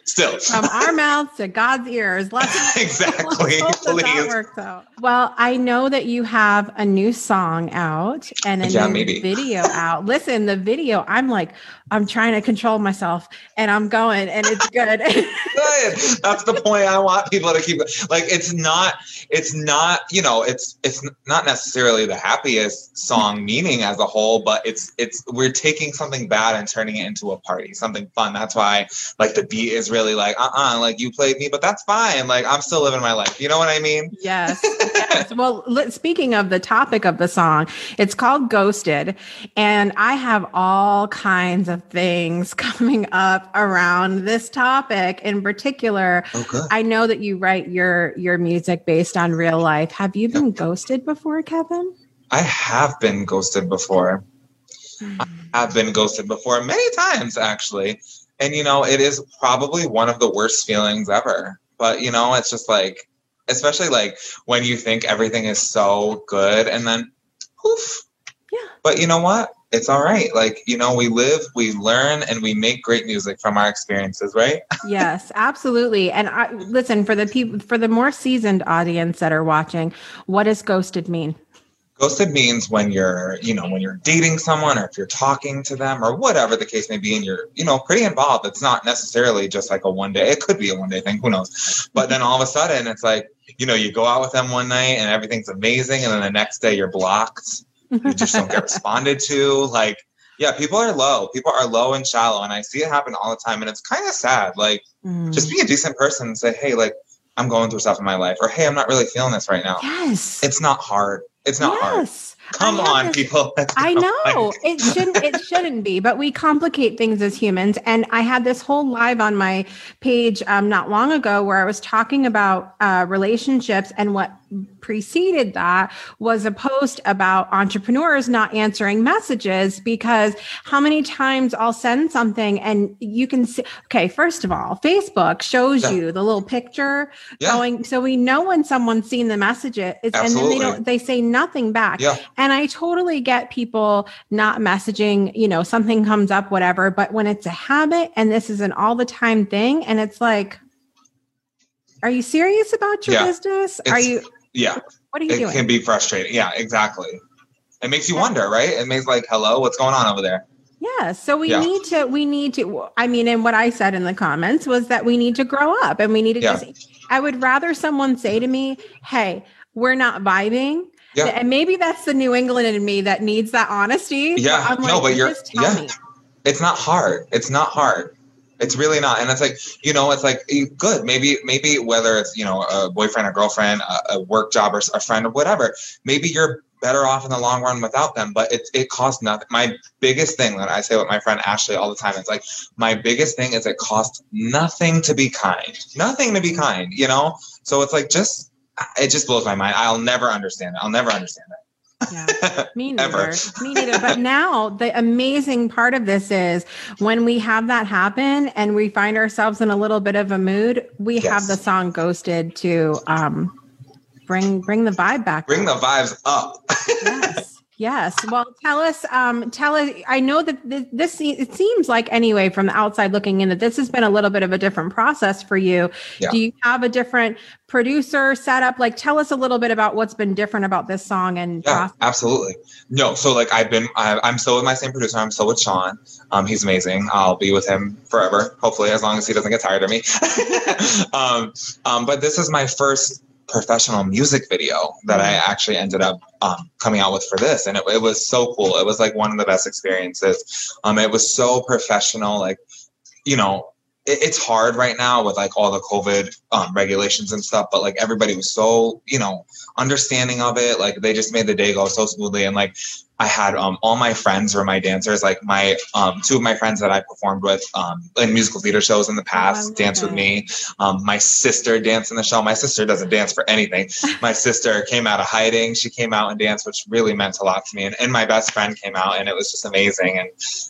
[0.04, 0.38] still.
[0.38, 2.32] From our mouths to God's ears.
[2.32, 3.60] Let's exactly.
[3.60, 4.86] Let's hope that that works out.
[5.00, 9.20] Well, I know that you have a new song out and a Yeah, new maybe.
[9.20, 10.04] video out.
[10.06, 11.50] Listen, the video, I'm like,
[11.92, 13.28] I'm trying to control myself
[13.58, 14.98] and I'm going and it's good.
[14.98, 16.20] good.
[16.22, 16.84] That's the point.
[16.84, 18.94] I want people to keep like it's not
[19.28, 24.42] it's not, you know, it's it's not necessarily the happiest song meaning as a whole,
[24.42, 28.32] but it's it's we're taking something bad and turning it into a party, something fun.
[28.32, 31.82] That's why like the beat is really like uh-uh, like you played me, but that's
[31.82, 32.26] fine.
[32.26, 33.38] Like I'm still living my life.
[33.38, 34.16] You know what I mean?
[34.22, 34.64] yes.
[35.36, 37.66] Well, speaking of the topic of the song,
[37.98, 39.16] it's called Ghosted.
[39.56, 46.24] And I have all kinds of things coming up around this topic in particular.
[46.48, 46.64] Good.
[46.70, 49.92] I know that you write your your music based on real life.
[49.92, 51.94] Have you been ghosted before, Kevin?
[52.30, 54.24] I have been ghosted before.
[55.52, 55.74] I've hmm.
[55.74, 58.00] been ghosted before many times actually.
[58.40, 61.60] And you know, it is probably one of the worst feelings ever.
[61.78, 63.08] But you know, it's just like
[63.48, 67.12] especially like when you think everything is so good and then
[67.58, 68.02] poof.
[68.52, 68.58] Yeah.
[68.82, 69.52] But you know what?
[69.72, 70.34] It's all right.
[70.34, 74.34] Like, you know, we live, we learn, and we make great music from our experiences,
[74.34, 74.60] right?
[74.86, 76.12] yes, absolutely.
[76.12, 79.94] And I, listen for the people for the more seasoned audience that are watching,
[80.26, 81.34] what does ghosted mean?
[82.02, 85.76] Ghosted means when you're, you know, when you're dating someone or if you're talking to
[85.76, 88.44] them or whatever the case may be, and you're, you know, pretty involved.
[88.44, 91.18] It's not necessarily just like a one day, it could be a one day thing,
[91.22, 91.88] who knows?
[91.94, 94.50] But then all of a sudden it's like, you know, you go out with them
[94.50, 97.62] one night and everything's amazing, and then the next day you're blocked.
[97.90, 99.66] You just don't get responded to.
[99.66, 99.98] Like,
[100.40, 101.28] yeah, people are low.
[101.28, 102.42] People are low and shallow.
[102.42, 103.60] And I see it happen all the time.
[103.62, 104.54] And it's kind of sad.
[104.56, 105.32] Like, Mm.
[105.32, 106.94] just be a decent person and say, hey, like,
[107.36, 109.64] I'm going through stuff in my life, or hey, I'm not really feeling this right
[109.64, 109.76] now.
[109.82, 110.42] yes.
[110.42, 111.22] It's not hard.
[111.44, 112.02] It's not hard.
[112.02, 112.36] yes.
[112.52, 113.52] Come on, this- people.
[113.76, 115.16] I know it shouldn't.
[115.16, 117.78] It shouldn't be, but we complicate things as humans.
[117.84, 119.64] And I had this whole live on my
[120.00, 124.32] page um, not long ago where I was talking about uh, relationships, and what
[124.80, 130.34] preceded that was a post about entrepreneurs not answering messages because
[130.64, 133.64] how many times I'll send something and you can see.
[133.86, 135.90] Okay, first of all, Facebook shows Yeah.
[135.90, 137.10] you the little picture
[137.40, 137.52] Yeah.
[137.52, 140.84] going, so we know when someone's seen the messages, and then they don't.
[140.84, 142.00] They say nothing back.
[142.00, 142.16] Yeah.
[142.36, 146.90] And I totally get people not messaging, you know, something comes up, whatever.
[146.90, 150.20] But when it's a habit and this is an all the time thing, and it's
[150.20, 150.58] like,
[152.02, 153.26] are you serious about your Yeah.
[153.26, 153.80] business?
[153.88, 154.22] Are you,
[154.54, 154.78] yeah,
[155.10, 155.50] what are you it doing?
[155.50, 156.34] It can be frustrating.
[156.34, 157.08] Yeah, exactly.
[157.82, 158.68] It makes you wonder, right?
[158.68, 160.46] It makes like, hello, what's going on over there?
[160.80, 161.12] Yeah.
[161.12, 161.60] So we Yeah.
[161.60, 164.88] need to, we need to, I mean, and what I said in the comments was
[164.88, 166.52] that we need to grow up and we need to Yeah.
[166.60, 170.84] just, I would rather someone say to me, Hey, we're not vibing.
[171.14, 171.26] Yeah.
[171.26, 174.34] And maybe that's the New England in me that needs that honesty.
[174.38, 174.64] Yeah.
[174.68, 175.74] I'm No, but you're- yeah.
[175.74, 175.88] me.
[176.44, 177.26] It's not hard.
[177.32, 178.16] It's not hard.
[178.62, 179.20] It's really not.
[179.20, 181.04] And it's like, you know, it's like eh, good.
[181.04, 184.80] Maybe, maybe whether it's, you know, a boyfriend or girlfriend, a, a work job or
[184.94, 188.32] a friend or whatever, maybe you're better off in the long run without them.
[188.32, 189.46] But it it costs nothing.
[189.50, 192.44] My biggest thing that I say with my friend Ashley all the time, it's like
[192.76, 195.78] my biggest thing is it costs nothing to be kind.
[195.96, 197.36] Nothing to be kind, you know?
[197.62, 198.52] So it's like just
[199.00, 199.74] it just blows my mind.
[199.76, 200.80] I'll never understand it.
[200.82, 201.61] I'll never understand it.
[202.10, 203.32] Yeah, me neither.
[203.60, 203.98] me neither.
[204.00, 206.64] But now the amazing part of this is
[206.98, 210.38] when we have that happen and we find ourselves in a little bit of a
[210.38, 213.58] mood, we have the song "Ghosted" to um,
[214.26, 215.46] bring bring the vibe back.
[215.46, 216.64] Bring the vibes up.
[216.88, 217.61] yes.
[217.78, 218.14] Yes.
[218.30, 219.04] Well, tell us.
[219.10, 219.90] Um, tell us.
[220.06, 221.20] I know that this, this.
[221.20, 224.30] It seems like anyway, from the outside looking in, that this has been a little
[224.30, 225.90] bit of a different process for you.
[226.20, 226.30] Yeah.
[226.30, 228.78] Do you have a different producer setup?
[228.78, 231.88] Like, tell us a little bit about what's been different about this song and Yeah,
[231.88, 231.96] process.
[232.02, 232.56] absolutely.
[232.90, 235.16] No, so like I've been, I, I'm still with my same producer.
[235.16, 235.98] I'm still with Sean.
[236.30, 237.08] Um, he's amazing.
[237.12, 240.02] I'll be with him forever, hopefully, as long as he doesn't get tired of me.
[241.14, 241.52] um,
[241.86, 246.70] um, but this is my first professional music video that I actually ended up um,
[246.78, 248.76] coming out with for this, and it, it was so cool.
[248.76, 250.76] It was like one of the best experiences.
[250.84, 252.58] Um, it was so professional, like
[253.24, 253.68] you know.
[254.04, 257.82] It, it's hard right now with like all the COVID um, regulations and stuff, but
[257.82, 260.80] like everybody was so, you know, understanding of it.
[260.80, 262.42] Like they just made the day go so smoothly.
[262.44, 262.74] And like
[263.22, 265.22] I had um, all my friends were my dancers.
[265.22, 268.80] Like my um, two of my friends that I performed with um, in musical theater
[268.80, 270.48] shows in the past love danced with me.
[270.80, 272.42] Um, my sister danced in the show.
[272.42, 273.88] My sister doesn't dance for anything.
[274.22, 275.74] My sister came out of hiding.
[275.74, 277.84] She came out and danced, which really meant a lot to me.
[277.84, 280.18] And, and my best friend came out, and it was just amazing.
[280.18, 280.28] And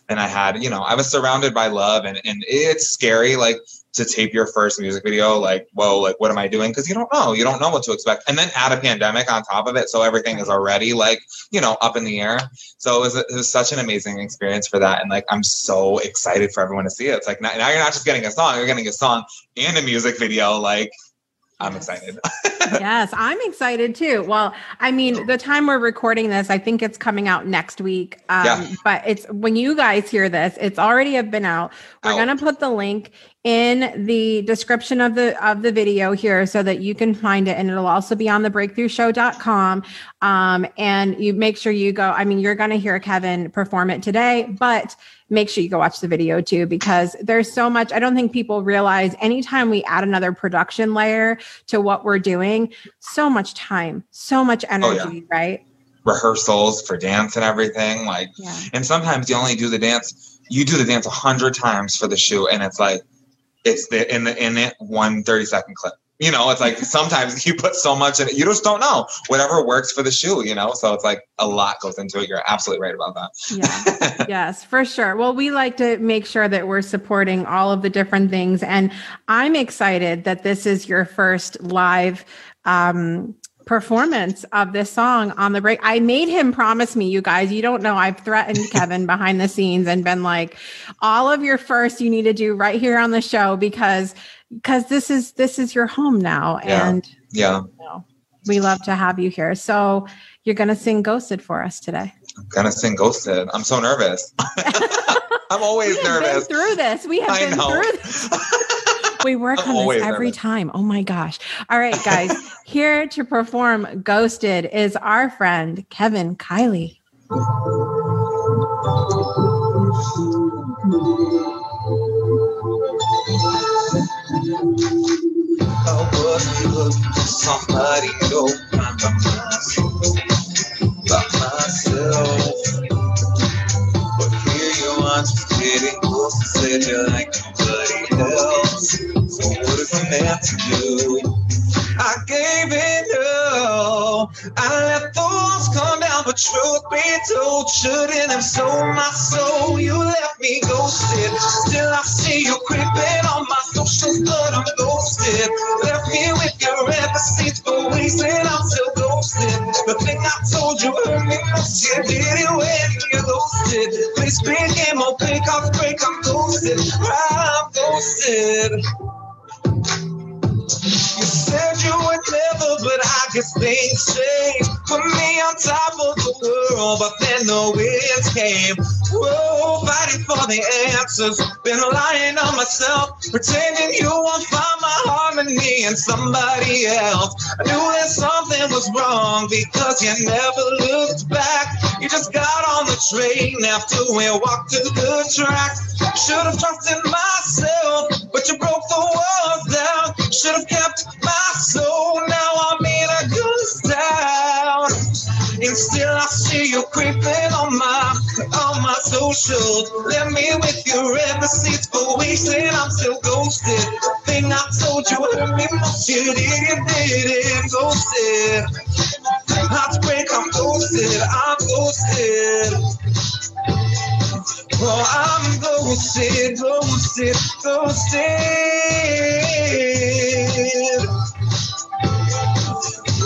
[0.09, 3.57] and I had, you know, I was surrounded by love, and and it's scary, like
[3.95, 5.39] to tape your first music video.
[5.39, 6.71] Like, whoa, like what am I doing?
[6.71, 8.29] Because you don't know, you don't know what to expect.
[8.29, 11.61] And then add a pandemic on top of it, so everything is already like, you
[11.61, 12.39] know, up in the air.
[12.79, 15.99] So it was it was such an amazing experience for that, and like I'm so
[15.99, 17.17] excited for everyone to see it.
[17.17, 19.25] It's like now, now you're not just getting a song, you're getting a song
[19.57, 20.59] and a music video.
[20.59, 20.93] Like,
[21.63, 22.19] I'm excited.
[22.73, 24.25] yes, I'm excited too.
[24.25, 28.19] Well, I mean, the time we're recording this, I think it's coming out next week.
[28.29, 28.69] Um, Yeah.
[28.85, 31.73] But it's when you guys hear this, it's already have been out.
[32.05, 32.19] We're Out.
[32.19, 33.11] gonna put the link
[33.45, 37.57] in the description of the of the video here so that you can find it,
[37.59, 39.83] and it'll also be on the breakthroughshow.com.
[40.21, 42.11] Um, and you make sure you go.
[42.11, 44.95] I mean, you're gonna hear Kevin perform it today, but
[45.33, 48.33] make sure you go watch the video too because there's so much i don't think
[48.33, 54.05] people realize anytime we add another production layer to what we're doing so much time
[54.11, 55.03] so much Oh, yeah.
[55.03, 55.65] energy right
[56.05, 58.29] Rehearsals for dance and everything, like.
[58.37, 61.97] yeah And sometimes you only do the dance, you do the dance a hundred times
[61.97, 63.03] for the shoot, and it's like
[63.65, 65.93] it's the in the in it one 30 second clip.
[66.23, 69.07] You know, it's like sometimes you put so much in it, you just don't know.
[69.29, 70.73] Whatever works for the shoe, you know.
[70.75, 72.29] So it's like a lot goes into it.
[72.29, 73.31] You're absolutely right about that.
[73.51, 77.83] yeah yes for sure well we like to make sure that we're supporting all of
[77.83, 78.93] the different things and
[79.29, 82.25] i'm excited that this is your first live
[82.65, 83.35] um
[83.67, 87.63] performance of this song on the break i made him promise me you guys you
[87.63, 90.57] don't know i've threatened kevin behind the scenes and been like
[91.01, 94.15] all of your first you need to do right here on the show because
[94.55, 96.89] because this is this is your home now Yeah.
[96.89, 98.05] and yeah, you know,
[98.47, 100.07] we love to have you here so
[100.45, 103.51] you're going to sing ghosted for us today I'm gonna sing Ghosted.
[103.53, 104.33] I'm so nervous.
[104.41, 106.49] I'm always we have nervous.
[106.49, 107.07] been through this.
[107.07, 107.71] We have I been know.
[107.71, 108.29] through this.
[109.25, 110.41] We work I'm on this every nervous.
[110.41, 110.71] time.
[110.75, 111.39] Oh my gosh.
[111.71, 112.33] All right, guys.
[112.65, 116.99] Here to perform Ghosted is our friend Kevin Kiley.
[124.33, 130.17] I was looking for somebody to find by myself,
[131.09, 132.55] by myself.
[134.19, 135.25] But here you are,
[135.61, 136.83] getting close to said
[138.21, 138.91] else.
[138.99, 141.42] So what is a man to do?
[141.99, 143.07] I gave it
[143.53, 144.33] all.
[144.57, 147.03] I let walls come down, but truth be
[147.33, 149.81] told, shouldn't have sold my soul.
[149.81, 151.33] You left me ghosted.
[151.67, 155.51] Still, I see you creeping on my socials, but I'm ghosted.
[155.85, 158.31] Left me with your receipts for wasting.
[158.31, 159.61] I'm still ghosted.
[159.87, 161.85] The thing I told you hurt me most.
[161.85, 164.15] You did it when you ghosted.
[164.17, 165.99] Please became more big, I'll break.
[166.05, 166.81] I'm ghosted.
[167.03, 168.85] I'm ghosted.
[171.17, 174.71] You said you would never, but I guess things changed.
[174.87, 178.77] Put me on top of the world, but then the winds came.
[179.13, 180.61] Whoa, fighting for the
[180.97, 181.37] answers.
[181.65, 187.35] Been lying on myself, pretending you won't find my harmony in somebody else.
[187.59, 191.77] I knew that something was wrong because you never looked back.
[192.01, 195.77] You just got on the train after we walked to the track.
[196.17, 200.31] Should have trusted myself, but you broke the walls down.
[200.33, 202.21] Should have kept my soul.
[202.29, 204.93] Now I'm in a ghost town.
[205.63, 208.13] And still I see you creeping on my
[208.61, 210.05] on my social.
[210.05, 212.69] Let me with your receipts for wasting.
[212.69, 213.87] I'm still ghosted.
[214.27, 216.09] Thing I told you hurt me most.
[216.09, 218.65] You didn't, didn't ghosted.
[219.73, 221.23] Heartbreak, I'm ghosted.
[221.23, 222.73] I'm ghosted.
[224.85, 228.63] Oh, I'm ghosted, ghosted, ghosted.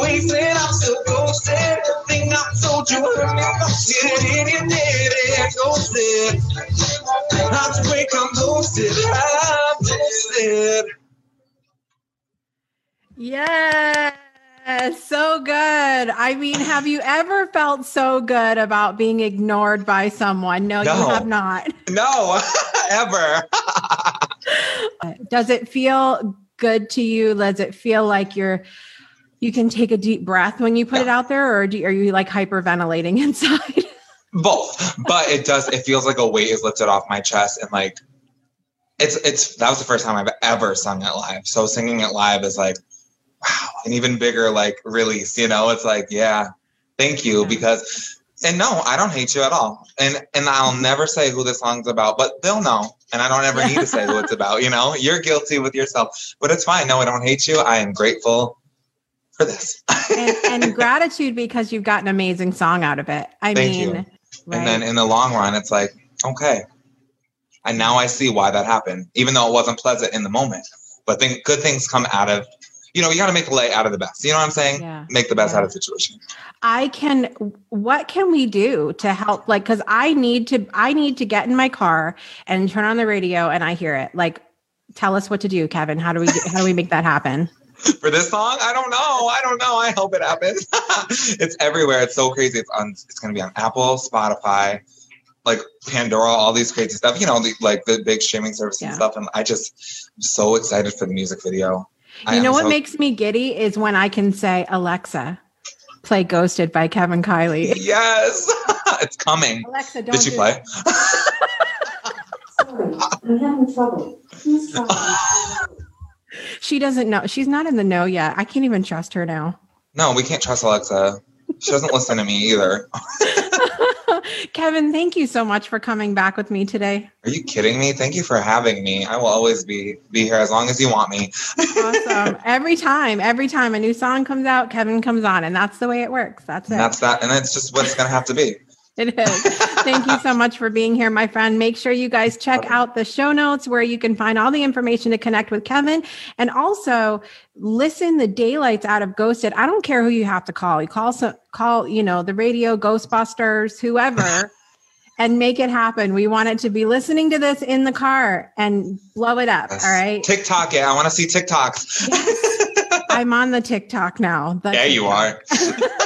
[0.00, 1.78] wasting, I'm still ghosted.
[2.08, 6.42] Thing I told you hurt me, it, it, it, it, ghosted.
[7.88, 10.84] Break, I'm ghosted, I'm ghosted.
[13.16, 14.14] Yeah.
[14.98, 15.54] So good.
[16.10, 20.66] I mean, have you ever felt so good about being ignored by someone?
[20.66, 20.94] No, No.
[20.96, 21.68] you have not.
[21.88, 22.40] No,
[22.90, 23.42] ever.
[25.30, 27.34] Does it feel good to you?
[27.34, 28.64] Does it feel like you're
[29.40, 31.90] you can take a deep breath when you put it out there, or do, are
[31.90, 33.84] you like hyperventilating inside?
[34.32, 34.94] both.
[35.06, 37.98] But it does it feels like a weight is lifted off my chest and like
[38.98, 41.46] it's it's that was the first time i've ever sung it live.
[41.46, 42.76] So singing it live is like
[43.42, 45.70] wow an even bigger like release you know?
[45.70, 46.48] It's like yeah
[46.98, 47.48] thank you Yeah.
[47.48, 49.86] because and no i don't hate you at all.
[49.98, 53.44] And and i'll never say who the song's about but they'll know and i don't
[53.44, 54.94] ever need to say who it's about you know?
[54.94, 56.88] You're guilty with yourself but it's fine.
[56.88, 57.58] No i don't hate you.
[57.58, 58.58] I am grateful
[59.36, 59.82] for this
[60.16, 63.26] and, and gratitude because you've got an amazing song out of it.
[63.42, 63.94] I Thank mean, you.
[63.94, 64.06] right?
[64.58, 65.90] And then in the long run, it's like,
[66.24, 66.62] okay.
[67.64, 70.66] And now I see why that happened, even though it wasn't pleasant in the moment.
[71.04, 72.46] But think good things come out of,
[72.94, 74.24] you know, you got to make the lay out of the best.
[74.24, 74.80] You know what I'm saying?
[74.80, 75.04] Yeah.
[75.10, 75.58] Make the best Yeah.
[75.58, 76.18] out of the situation.
[76.62, 77.24] I can
[77.68, 81.46] what can we do to help like cuz I need to I need to get
[81.46, 82.16] in my car
[82.46, 84.14] and turn on the radio and I hear it.
[84.14, 84.40] Like
[84.94, 85.98] tell us what to do, Kevin.
[85.98, 87.50] How do we how do we make that happen?
[88.00, 89.28] For this song, I don't know.
[89.28, 89.76] I don't know.
[89.76, 90.66] I hope it happens.
[91.38, 92.02] it's everywhere.
[92.02, 92.58] It's so crazy.
[92.58, 92.90] It's on.
[92.90, 94.80] It's going to be on Apple, Spotify,
[95.44, 97.20] like Pandora, all these crazy stuff.
[97.20, 99.16] You know, the, like the big streaming services and stuff.
[99.16, 101.88] And I just I'm so excited for the music video.
[102.24, 105.38] I You know what so- makes me giddy is when I can say Alexa,
[106.02, 107.74] play Ghosted by Kevin Kiley.
[107.76, 108.50] Yes,
[109.02, 109.64] it's coming.
[109.66, 110.62] Alexa, don't Did you do play?
[112.62, 114.18] Sorry, I'm having trouble.
[114.42, 114.94] Who's trouble?
[116.60, 117.26] She doesn't know.
[117.26, 118.34] She's not in the know yet.
[118.36, 119.58] I can't even trust her now.
[119.94, 121.20] No, we can't trust Alexa.
[121.58, 122.88] She doesn't listen to me either.
[124.52, 127.10] Kevin, thank you so much for coming back with me today.
[127.24, 127.92] Are you kidding me?
[127.92, 129.04] Thank you for having me.
[129.04, 131.32] I will always be be here as long as you want me.
[131.58, 132.36] Awesome.
[132.44, 135.88] every time, every time a new song comes out, Kevin comes on, and that's the
[135.88, 136.44] way it works.
[136.44, 136.74] That's it.
[136.74, 138.56] And that's that, and that's just what it's gonna have to be.
[138.96, 139.72] It is.
[139.86, 141.60] Thank you so much for being here, my friend.
[141.60, 144.64] Make sure you guys check out the show notes where you can find all the
[144.64, 146.02] information to connect with Kevin
[146.38, 147.22] and also
[147.54, 149.52] listen the daylights out of Ghosted.
[149.52, 150.82] I don't care who you have to call.
[150.82, 154.50] You call some call, you know, the radio, Ghostbusters, whoever,
[155.18, 156.14] and make it happen.
[156.14, 159.68] We want it to be listening to this in the car and blow it up.
[159.70, 159.84] Yes.
[159.84, 160.20] All right.
[160.24, 160.82] TikTok it.
[160.82, 162.08] I want to see TikToks.
[163.10, 164.54] I'm on the TikTok now.
[164.64, 165.42] The yeah, you are.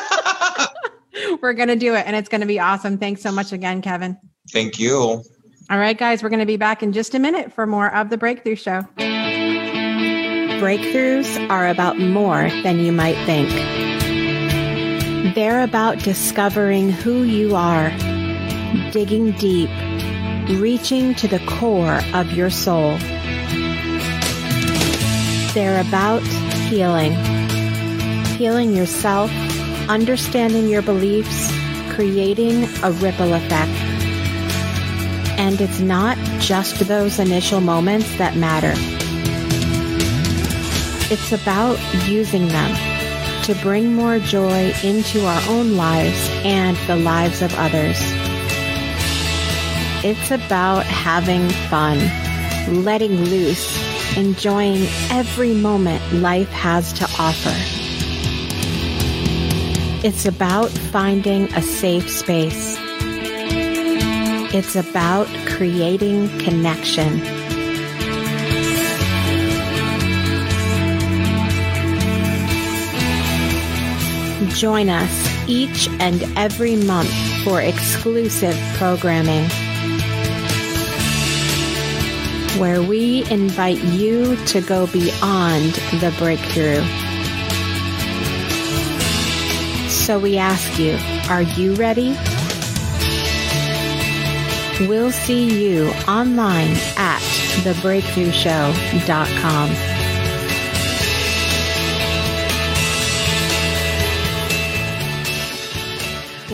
[1.42, 2.98] We're gonna do it and it's gonna be awesome.
[2.98, 4.18] Thanks so much again, Kevin.
[4.52, 5.22] Thank you.
[5.70, 8.10] All right, guys, we're going to be back in just a minute for more of
[8.10, 8.82] the Breakthrough Show.
[10.58, 13.48] Breakthroughs are about more than you might think.
[15.36, 17.90] They're about discovering who you are,
[18.90, 19.70] digging deep,
[20.60, 22.98] reaching to the core of your soul.
[25.54, 26.22] They're about
[26.68, 27.12] healing.
[28.36, 29.30] Healing yourself,
[29.90, 31.50] understanding your beliefs,
[31.90, 33.72] creating a ripple effect.
[35.36, 38.72] And it's not just those initial moments that matter.
[41.12, 41.76] It's about
[42.08, 42.72] using them
[43.42, 47.98] to bring more joy into our own lives and the lives of others.
[50.04, 51.98] It's about having fun,
[52.84, 57.79] letting loose, enjoying every moment life has to offer.
[60.02, 62.78] It's about finding a safe space.
[64.54, 67.18] It's about creating connection.
[74.54, 77.12] Join us each and every month
[77.44, 79.44] for exclusive programming.
[82.58, 86.99] Where we invite you to go beyond the breakthrough.
[90.10, 90.98] So we ask you,
[91.30, 92.16] are you ready?
[94.88, 97.20] We'll see you online at
[97.62, 99.89] thebreakthroughshow.com.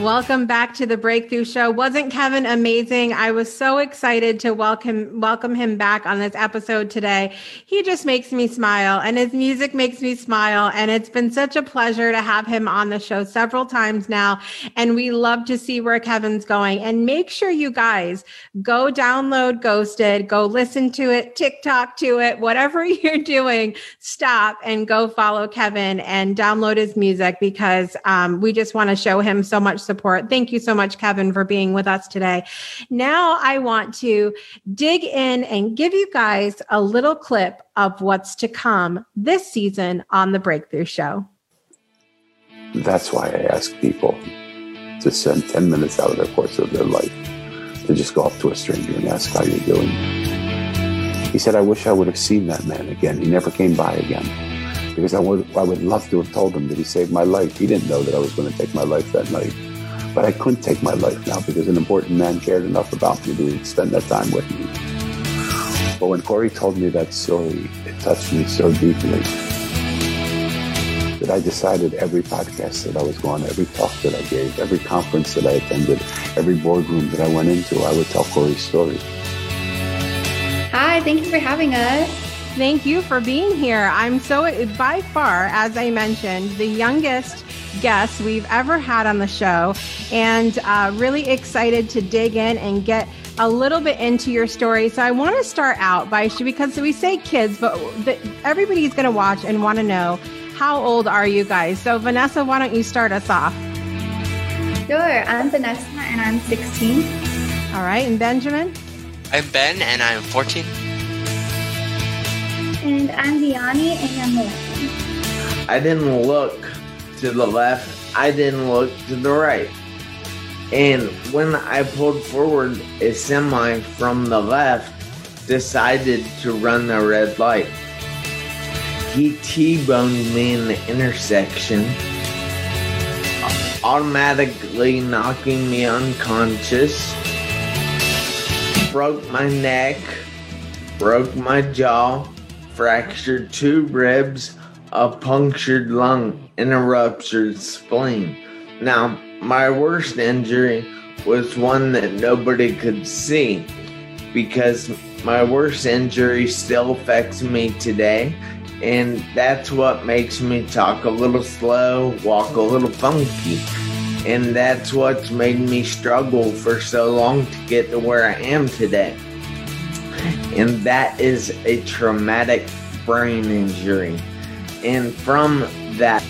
[0.06, 1.72] Welcome back to the Breakthrough Show.
[1.72, 3.12] Wasn't Kevin amazing?
[3.12, 7.34] I was so excited to welcome welcome him back on this episode today.
[7.66, 11.56] He just makes me smile and his music makes me smile and it's been such
[11.56, 14.38] a pleasure to have him on the show several times now
[14.76, 16.78] and we love to see where Kevin's going.
[16.78, 18.24] And make sure you guys
[18.62, 24.86] go download Ghosted, go listen to it, TikTok to it, whatever you're doing, stop and
[24.86, 29.42] go follow Kevin and download his music because um, we just want to show him
[29.42, 29.95] so much support.
[30.00, 32.44] Thank you so much, Kevin, for being with us today.
[32.90, 34.34] Now I want to
[34.74, 40.04] dig in and give you guys a little clip of what's to come this season
[40.10, 41.28] on the Breakthrough Show.
[42.74, 44.12] That's why I ask people
[45.00, 47.12] to spend 10 minutes out of the course of their life
[47.86, 49.88] to just go up to a stranger and ask how you're doing.
[51.30, 53.20] He said, I wish I would have seen that man again.
[53.20, 54.24] He never came by again
[54.94, 57.56] because I would, I would love to have told him that he saved my life.
[57.58, 59.54] He didn't know that I was going to take my life that night.
[60.16, 63.36] But I couldn't take my life now because an important man cared enough about me
[63.36, 64.64] to spend that time with me.
[66.00, 69.20] But when Corey told me that story, it touched me so deeply
[71.18, 74.78] that I decided every podcast that I was going, every talk that I gave, every
[74.78, 76.00] conference that I attended,
[76.34, 78.96] every boardroom that I went into, I would tell Corey's story.
[80.72, 82.08] Hi, thank you for having us.
[82.56, 83.90] Thank you for being here.
[83.92, 84.44] I'm so,
[84.78, 87.45] by far, as I mentioned, the youngest
[87.80, 89.74] guest we've ever had on the show,
[90.12, 93.08] and uh, really excited to dig in and get
[93.38, 94.88] a little bit into your story.
[94.88, 99.04] So I want to start out by because we say kids, but the, everybody's going
[99.04, 100.18] to watch and want to know
[100.54, 101.78] how old are you guys?
[101.78, 103.54] So Vanessa, why don't you start us off?
[104.86, 105.24] Sure.
[105.24, 107.02] I'm Vanessa, and I'm 16.
[107.74, 108.72] All right, and Benjamin.
[109.32, 110.64] I'm Ben, and I'm 14.
[112.84, 115.68] And I'm Vianney, and I'm 11.
[115.68, 116.65] I didn't look
[117.26, 119.68] to the left, I didn't look to the right.
[120.72, 127.36] And when I pulled forward, a semi from the left decided to run the red
[127.40, 127.66] light.
[129.12, 131.84] He T-boned me in the intersection,
[133.82, 137.12] automatically knocking me unconscious,
[138.92, 139.98] broke my neck,
[140.96, 142.22] broke my jaw,
[142.74, 144.56] fractured two ribs,
[144.92, 148.36] a punctured lung, and a ruptured spleen.
[148.80, 150.86] Now, my worst injury
[151.26, 153.66] was one that nobody could see
[154.32, 154.90] because
[155.24, 158.34] my worst injury still affects me today.
[158.82, 163.60] And that's what makes me talk a little slow, walk a little funky.
[164.30, 168.68] And that's what's made me struggle for so long to get to where I am
[168.68, 169.16] today.
[170.54, 172.68] And that is a traumatic
[173.04, 174.18] brain injury.
[174.84, 175.66] And from
[175.98, 176.22] that,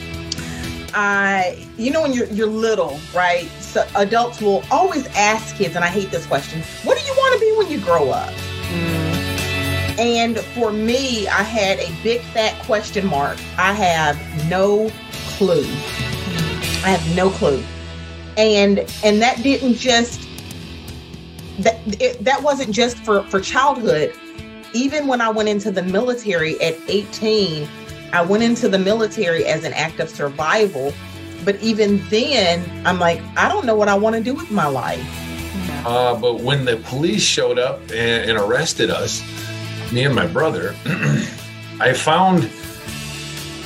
[0.97, 3.49] uh, you know, when you're you're little, right?
[3.61, 7.35] So adults will always ask kids, and I hate this question: What do you want
[7.35, 8.33] to be when you grow up?
[9.99, 13.37] And for me, I had a big fat question mark.
[13.59, 14.91] I have no
[15.37, 15.67] clue.
[16.83, 17.63] I have no clue.
[18.39, 20.27] And and that didn't just
[21.59, 24.15] that it, that wasn't just for for childhood.
[24.73, 27.69] Even when I went into the military at 18,
[28.17, 30.95] I went into the military as an act of survival.
[31.45, 34.67] But even then, I'm like, I don't know what I want to do with my
[34.67, 35.07] life.
[35.87, 39.23] Uh, but when the police showed up and, and arrested us,
[39.93, 40.75] me and my brother,
[41.79, 42.51] I found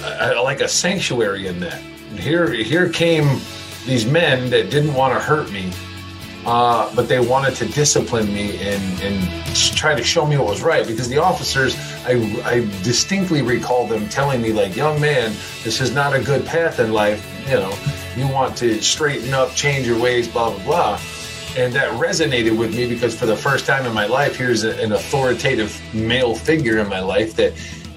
[0.05, 1.81] a, like a sanctuary in that.
[2.19, 3.41] Here, here came
[3.87, 5.71] these men that didn't want to hurt me,
[6.47, 10.63] uh, but they wanted to discipline me and, and try to show me what was
[10.63, 10.87] right.
[10.87, 11.77] Because the officers,
[12.07, 12.13] I,
[12.45, 15.33] I distinctly recall them telling me, like, young man,
[15.65, 17.27] this is not a good path in life.
[17.49, 17.79] You know,
[18.17, 21.01] you want to straighten up, change your ways, blah, blah, blah.
[21.57, 24.81] And that resonated with me because for the first time in my life, here's a,
[24.81, 27.55] an authoritative male figure in my life that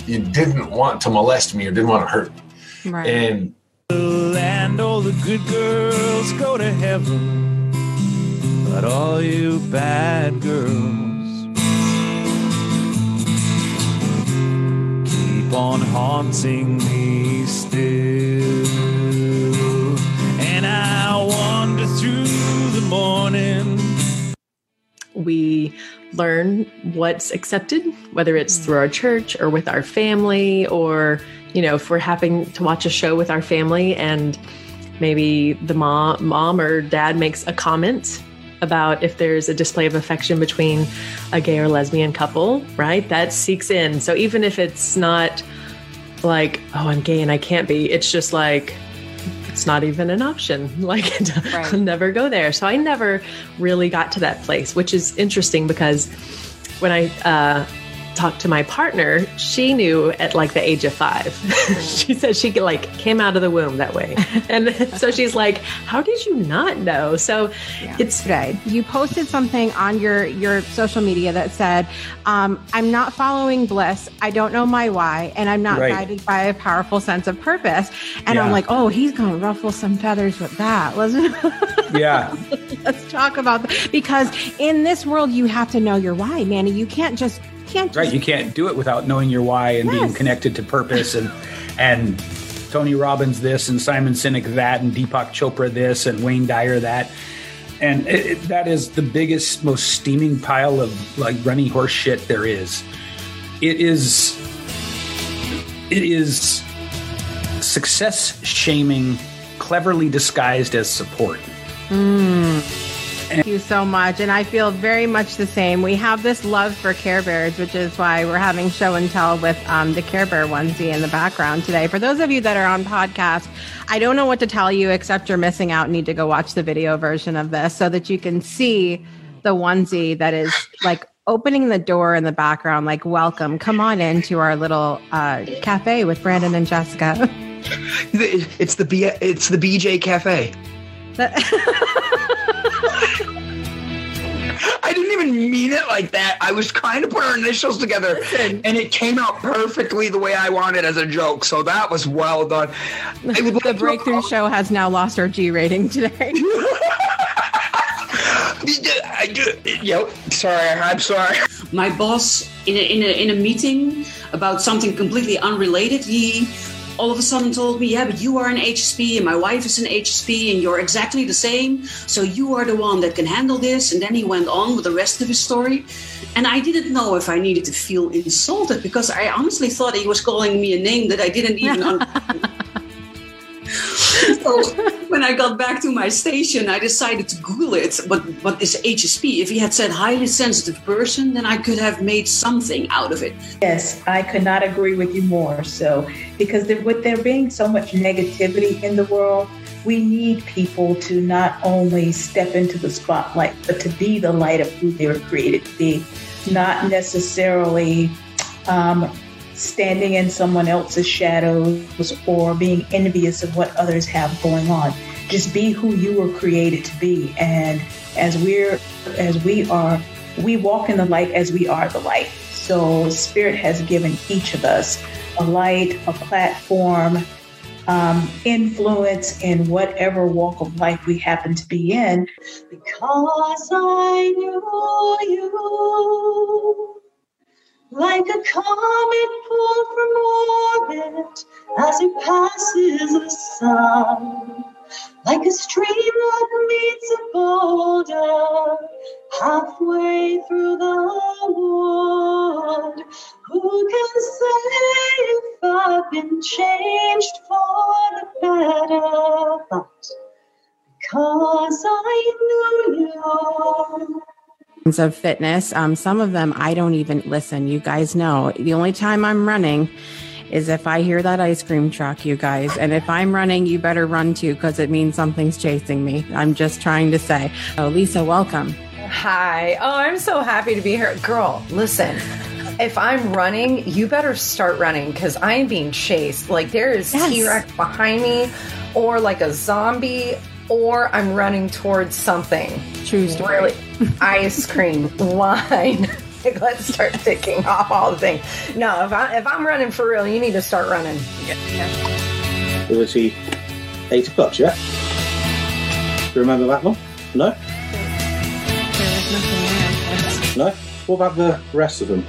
[0.07, 2.91] you didn't want to molest me or didn't want to hurt me.
[2.91, 3.07] Right.
[3.07, 3.55] And
[3.89, 7.52] and all the good girls go to heaven,
[8.73, 11.45] but all you bad girls.
[15.07, 18.65] Keep on haunting me still.
[20.39, 22.25] And I wander through
[22.71, 23.79] the morning.
[25.13, 25.71] We
[26.13, 26.65] learn
[26.95, 31.21] what's accepted, whether it's through our church or with our family, or,
[31.53, 34.35] you know, if we're having to watch a show with our family and
[34.99, 38.19] maybe the mom, mom or dad makes a comment
[38.63, 40.87] about if there's a display of affection between
[41.31, 43.07] a gay or lesbian couple, right?
[43.09, 44.01] That seeks in.
[44.01, 45.43] So even if it's not
[46.23, 48.73] like, oh, I'm gay and I can't be, it's just like,
[49.49, 50.69] it's not even an option.
[50.81, 51.11] Like,
[51.53, 52.51] I'll never go there.
[52.51, 53.21] So I never
[53.59, 56.09] really got to that place, which is interesting because
[56.79, 57.65] when I uh,
[58.15, 61.33] talked to my partner, she knew at like the age of five.
[61.81, 64.15] she said she like came out of the womb that way,
[64.49, 67.51] and so she's like, "How did you not know?" So
[67.99, 68.57] it's right.
[68.65, 71.87] You posted something on your your social media that said,
[72.25, 74.09] um, "I'm not following bliss.
[74.21, 75.91] I don't know my why, and I'm not Right.
[75.91, 77.89] guided by a powerful sense of purpose."
[78.25, 78.43] And Yeah.
[78.45, 81.13] I'm like, "Oh, he's going to ruffle some feathers with that." Let's
[81.93, 82.35] Yeah.
[82.83, 86.71] let's talk about that because in this world, you have to know your why, Manny.
[86.71, 88.13] You can't just can't just Right.
[88.13, 91.31] You can't do it without knowing your why and being connected to purpose and
[91.79, 92.21] and
[92.71, 97.11] Tony Robbins this and Simon Sinek that and Deepak Chopra this and Wayne Dyer that.
[97.81, 102.27] And it, it- that is the biggest, most steaming pile of like runny horse shit
[102.27, 102.83] there is.
[103.61, 104.37] It is.
[105.91, 106.63] It is
[107.61, 109.17] success shaming,
[109.59, 111.39] cleverly disguised as support.
[111.89, 112.82] Mm.
[113.33, 114.19] Thank you so much.
[114.19, 115.81] And I feel very much the same.
[115.81, 119.39] We have this love for Care Bears, which is why we're having show and tell
[119.39, 121.87] with um, the Care Bear onesie in the background today.
[121.87, 123.47] For those of you that are on podcast,
[123.89, 125.85] I don't know what to tell you except you're missing out.
[125.85, 129.03] and Need to go watch the video version of this so that you can see
[129.41, 130.53] the onesie that is
[130.83, 135.43] like opening the door in the background, like welcome, come on into our little uh,
[135.63, 137.29] cafe with Brandon and Jessica.
[138.13, 139.05] It's the B.
[139.05, 140.51] It's the BJ Cafe.
[144.93, 146.37] I didn't even mean it like that.
[146.39, 150.35] I was trying to put our initials together, and it came out perfectly the way
[150.35, 151.45] I wanted as a joke.
[151.45, 152.69] So that was well done.
[153.23, 156.31] the Breakthrough Show has now lost our G rating today.
[158.61, 159.71] I do.
[159.81, 160.69] Yo, sorry.
[160.69, 161.37] I'm sorry.
[161.71, 166.45] My boss in a, in a in a meeting about something completely unrelated, he
[166.97, 169.65] all of a sudden told me, "Yeah, but you are an HSP and my wife
[169.65, 171.85] is an HSP, and you're exactly the same.
[172.07, 174.85] So you are the one that can handle this." And then he went on with
[174.85, 175.85] the rest of his story,
[176.35, 180.07] and I didn't know if I needed to feel insulted because I honestly thought he
[180.07, 181.83] was calling me a name that I didn't even.
[181.91, 182.07] un-
[183.73, 184.63] so
[185.09, 187.99] when I got back to my station, I decided to Google it.
[188.07, 189.39] But what is HSP?
[189.41, 193.23] If he had said highly sensitive person, then I could have made something out of
[193.23, 193.33] it.
[193.61, 195.63] Yes, I could not agree with you more.
[195.63, 196.07] So,
[196.37, 199.49] because there, with there being so much negativity in the world,
[199.85, 204.61] we need people to not only step into the spotlight, but to be the light
[204.61, 206.05] of who they were created to be,
[206.51, 208.09] not necessarily
[208.67, 209.11] um,
[209.53, 214.93] standing in someone else's shadows or being envious of what others have going on.
[215.29, 217.33] Just be who you were created to be.
[217.39, 217.81] And
[218.17, 218.79] as we're,
[219.17, 220.01] as we are,
[220.41, 222.27] we walk in the light as we are the light.
[222.51, 225.03] So Spirit has given each of us
[225.39, 227.17] a light, a platform,
[227.87, 232.27] um, influence in whatever walk of life we happen to be in.
[232.69, 237.02] Because I knew you
[237.95, 240.11] like a comet pulled from
[240.89, 241.45] orbit
[241.77, 244.63] as it passes the sun,
[245.25, 248.77] like a stream that meets a boulder
[249.39, 253.05] halfway through the wood.
[253.51, 259.65] Who can say if I've been changed for the better?
[259.69, 260.07] But
[260.99, 264.32] because I knew you.
[264.85, 265.71] Of fitness.
[265.73, 267.67] Um, some of them I don't even listen.
[267.69, 269.89] You guys know the only time I'm running
[270.51, 272.75] is if I hear that ice cream truck, you guys.
[272.77, 276.25] And if I'm running, you better run too because it means something's chasing me.
[276.33, 277.49] I'm just trying to say.
[277.77, 278.71] Oh, Lisa, welcome.
[279.07, 279.75] Hi.
[279.79, 281.15] Oh, I'm so happy to be here.
[281.23, 282.17] Girl, listen.
[282.79, 286.49] If I'm running, you better start running because I am being chased.
[286.49, 287.29] Like there is Yes.
[287.31, 288.51] T Rex behind me,
[288.95, 290.35] or like a zombie,
[290.69, 292.81] or I'm running towards something.
[293.05, 293.57] True story.
[293.57, 293.75] Really,
[294.21, 296.07] ice cream, wine.
[296.43, 298.43] Like, Let's start ticking off all the things.
[298.75, 301.17] No, if I if I'm running for real, you need to start running.
[302.89, 303.33] It was the
[304.11, 304.75] eight o'clock, yeah?
[306.33, 306.97] Do you remember that one?
[307.33, 307.55] No?
[310.57, 310.71] No?
[311.07, 312.25] What about the rest of them?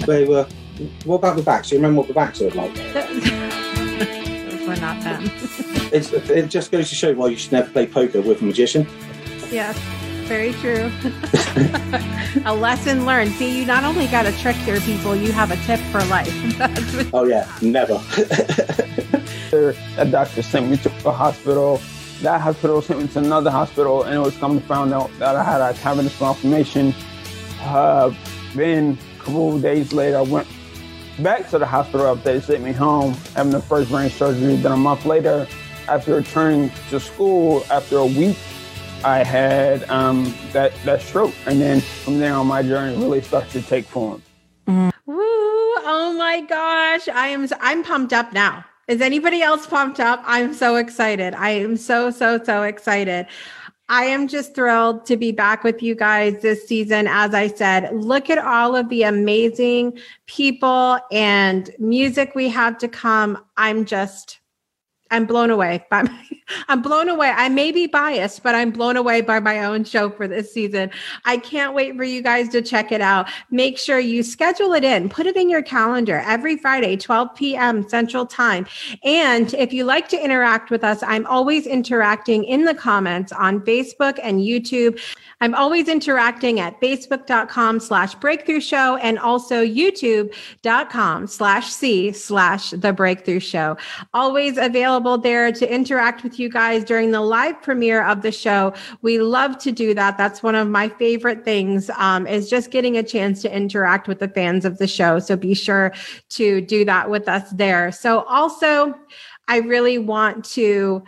[0.06, 0.46] they were.
[1.04, 1.70] What about the backs?
[1.70, 2.76] Do you remember what the backs looked like?
[4.70, 5.30] Those were not them.
[5.92, 8.86] It's, it just goes to show why you should never play poker with a magician.
[9.50, 9.76] yes.
[10.28, 10.88] very true.
[12.44, 13.32] a lesson learned.
[13.32, 16.32] See, you not only got a trick here, people, you have a tip for life.
[17.12, 18.00] oh, yeah, never.
[19.98, 21.80] a doctor sent me to a hospital.
[22.22, 25.34] That hospital sent me to another hospital, and it was come to find out that
[25.34, 26.94] I had a cavernous malformation.
[27.62, 28.14] Uh,
[28.54, 30.46] then, a couple of days later, I went
[31.22, 34.56] back to the hospital after they sent me home, having the first brain surgery.
[34.56, 35.46] Then a month later,
[35.88, 38.36] after returning to school, after a week,
[39.04, 43.50] I had um, that that stroke, and then from there on, my journey really started
[43.52, 44.22] to take form.
[44.66, 44.92] Mm.
[45.06, 45.16] Woo!
[45.16, 48.64] Oh my gosh, I am I'm pumped up now.
[48.88, 50.22] Is anybody else pumped up?
[50.26, 51.34] I'm so excited.
[51.34, 53.26] I am so so so excited.
[53.90, 57.08] I am just thrilled to be back with you guys this season.
[57.08, 62.88] As I said, look at all of the amazing people and music we have to
[62.88, 63.44] come.
[63.56, 64.38] I'm just
[65.10, 66.26] I'm blown away by my,
[66.68, 67.32] I'm blown away.
[67.34, 70.90] I may be biased, but I'm blown away by my own show for this season.
[71.24, 73.28] I can't wait for you guys to check it out.
[73.50, 77.88] Make sure you schedule it in, put it in your calendar every Friday, 12 p.m.
[77.88, 78.66] Central Time.
[79.04, 83.60] And if you like to interact with us, I'm always interacting in the comments on
[83.60, 85.00] Facebook and YouTube.
[85.42, 92.92] I'm always interacting at facebook.com slash breakthrough show and also youtube.com slash C slash the
[92.92, 93.76] breakthrough show.
[94.12, 98.72] Always available there to interact with you guys during the live premiere of the show.
[99.02, 100.16] We love to do that.
[100.16, 104.18] That's one of my favorite things um, is just getting a chance to interact with
[104.18, 105.18] the fans of the show.
[105.18, 105.92] So be sure
[106.30, 107.92] to do that with us there.
[107.92, 108.94] So also,
[109.48, 111.04] I really want to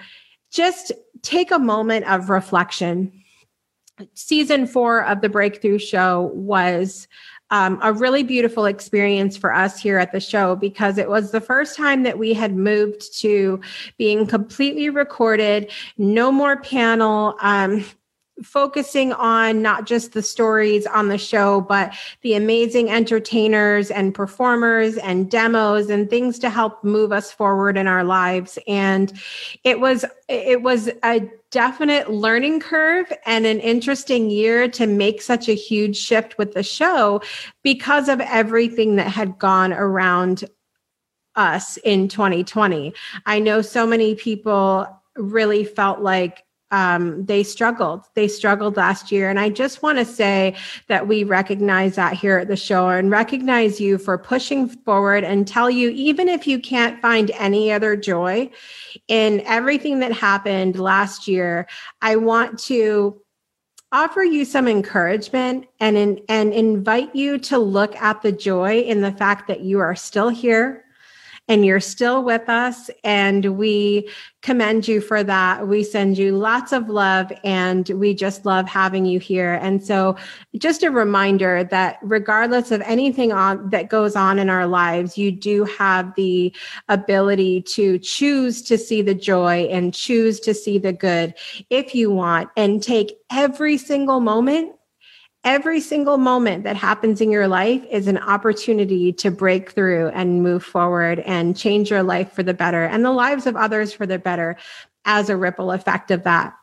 [0.51, 3.13] just take a moment of reflection
[4.15, 7.09] season four of the Breakthrough Show was
[7.53, 11.41] um, a really beautiful experience for us here at the show because it was the
[11.41, 13.61] first time that we had moved to
[13.99, 17.37] being completely recorded, no more panel.
[17.43, 17.85] Um,
[18.43, 24.97] focusing on not just the stories on the show, but the amazing entertainers and performers
[24.99, 28.59] and demos and things to help move us forward in our lives.
[28.67, 29.13] And
[29.65, 35.49] it was, it was a definite learning curve and an interesting year to make such
[35.49, 37.21] a huge shift with the show
[37.63, 40.45] because of everything that had gone around
[41.37, 42.93] us in 2020.
[43.27, 44.87] I know so many people
[45.17, 48.07] really felt like um, they struggled.
[48.15, 49.29] They struggled last year.
[49.29, 50.57] And I just want to say
[50.89, 55.47] that we recognize that here at the show and recognize you for pushing forward and
[55.47, 58.51] tell you, even if you can't find any other joy
[59.07, 61.69] in everything that happened last year,
[62.01, 63.21] I want to
[63.93, 69.03] offer you some encouragement and in, and invite you to look at the joy in
[69.03, 70.87] the fact that you are still here
[71.49, 72.91] and you're still with us.
[73.05, 74.09] And we
[74.43, 75.69] commend you for that.
[75.69, 79.55] We send you lots of love and we just love having you here.
[79.55, 80.17] And so,
[80.59, 85.31] just a reminder that regardless of anything on that goes on in our lives, you
[85.31, 86.55] do have the
[86.89, 91.35] ability to choose to see the joy and choose to see the good
[91.71, 94.75] if you want and take every single moment
[95.45, 100.43] every single moment that happens in your life is an opportunity to break through and
[100.43, 104.07] move forward and change your life for the better and the lives of others for
[104.07, 104.57] the better
[105.05, 106.55] as a ripple effect of that.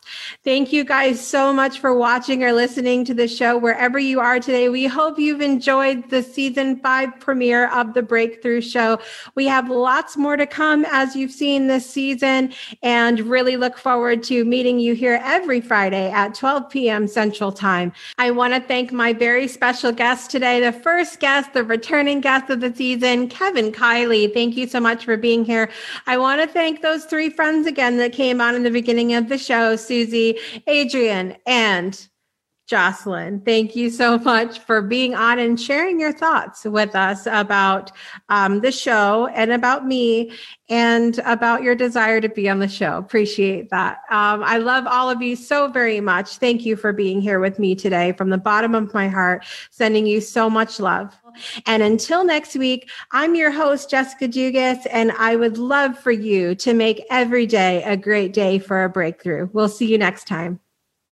[0.43, 4.39] Thank you guys so much for watching or listening to the show wherever you are
[4.39, 4.69] today.
[4.69, 8.99] We hope you've enjoyed the season five premiere of the Breakthrough Show.
[9.35, 12.53] We have lots more to come as you've seen this season
[12.83, 17.07] and really look forward to meeting you here every Friday at 12 p.m.
[17.07, 17.91] Central Time.
[18.17, 22.49] I want to thank my very special guest today, the first guest, the returning guest
[22.49, 24.33] of the season, Kevin Kiley.
[24.33, 25.69] Thank you so much for being here.
[26.07, 29.29] I want to thank those three friends again that came on in the beginning of
[29.29, 32.07] the show, Susie, Adrian, and
[32.69, 33.41] Jocelyn.
[33.41, 37.91] Thank you so much for being on and sharing your thoughts with us about
[38.29, 40.31] um, the show and about me
[40.69, 42.97] and about your desire to be on the show.
[42.97, 44.01] Appreciate that.
[44.11, 46.37] Um, I love all of you so very much.
[46.37, 50.05] Thank you for being here with me today from the bottom of my heart, sending
[50.05, 51.19] you so much love.
[51.65, 56.53] And until next week, I'm your host, Jessica Dugas, and I would love for you
[56.53, 59.49] to make every day a great day for a breakthrough.
[59.53, 60.59] We'll see you next time.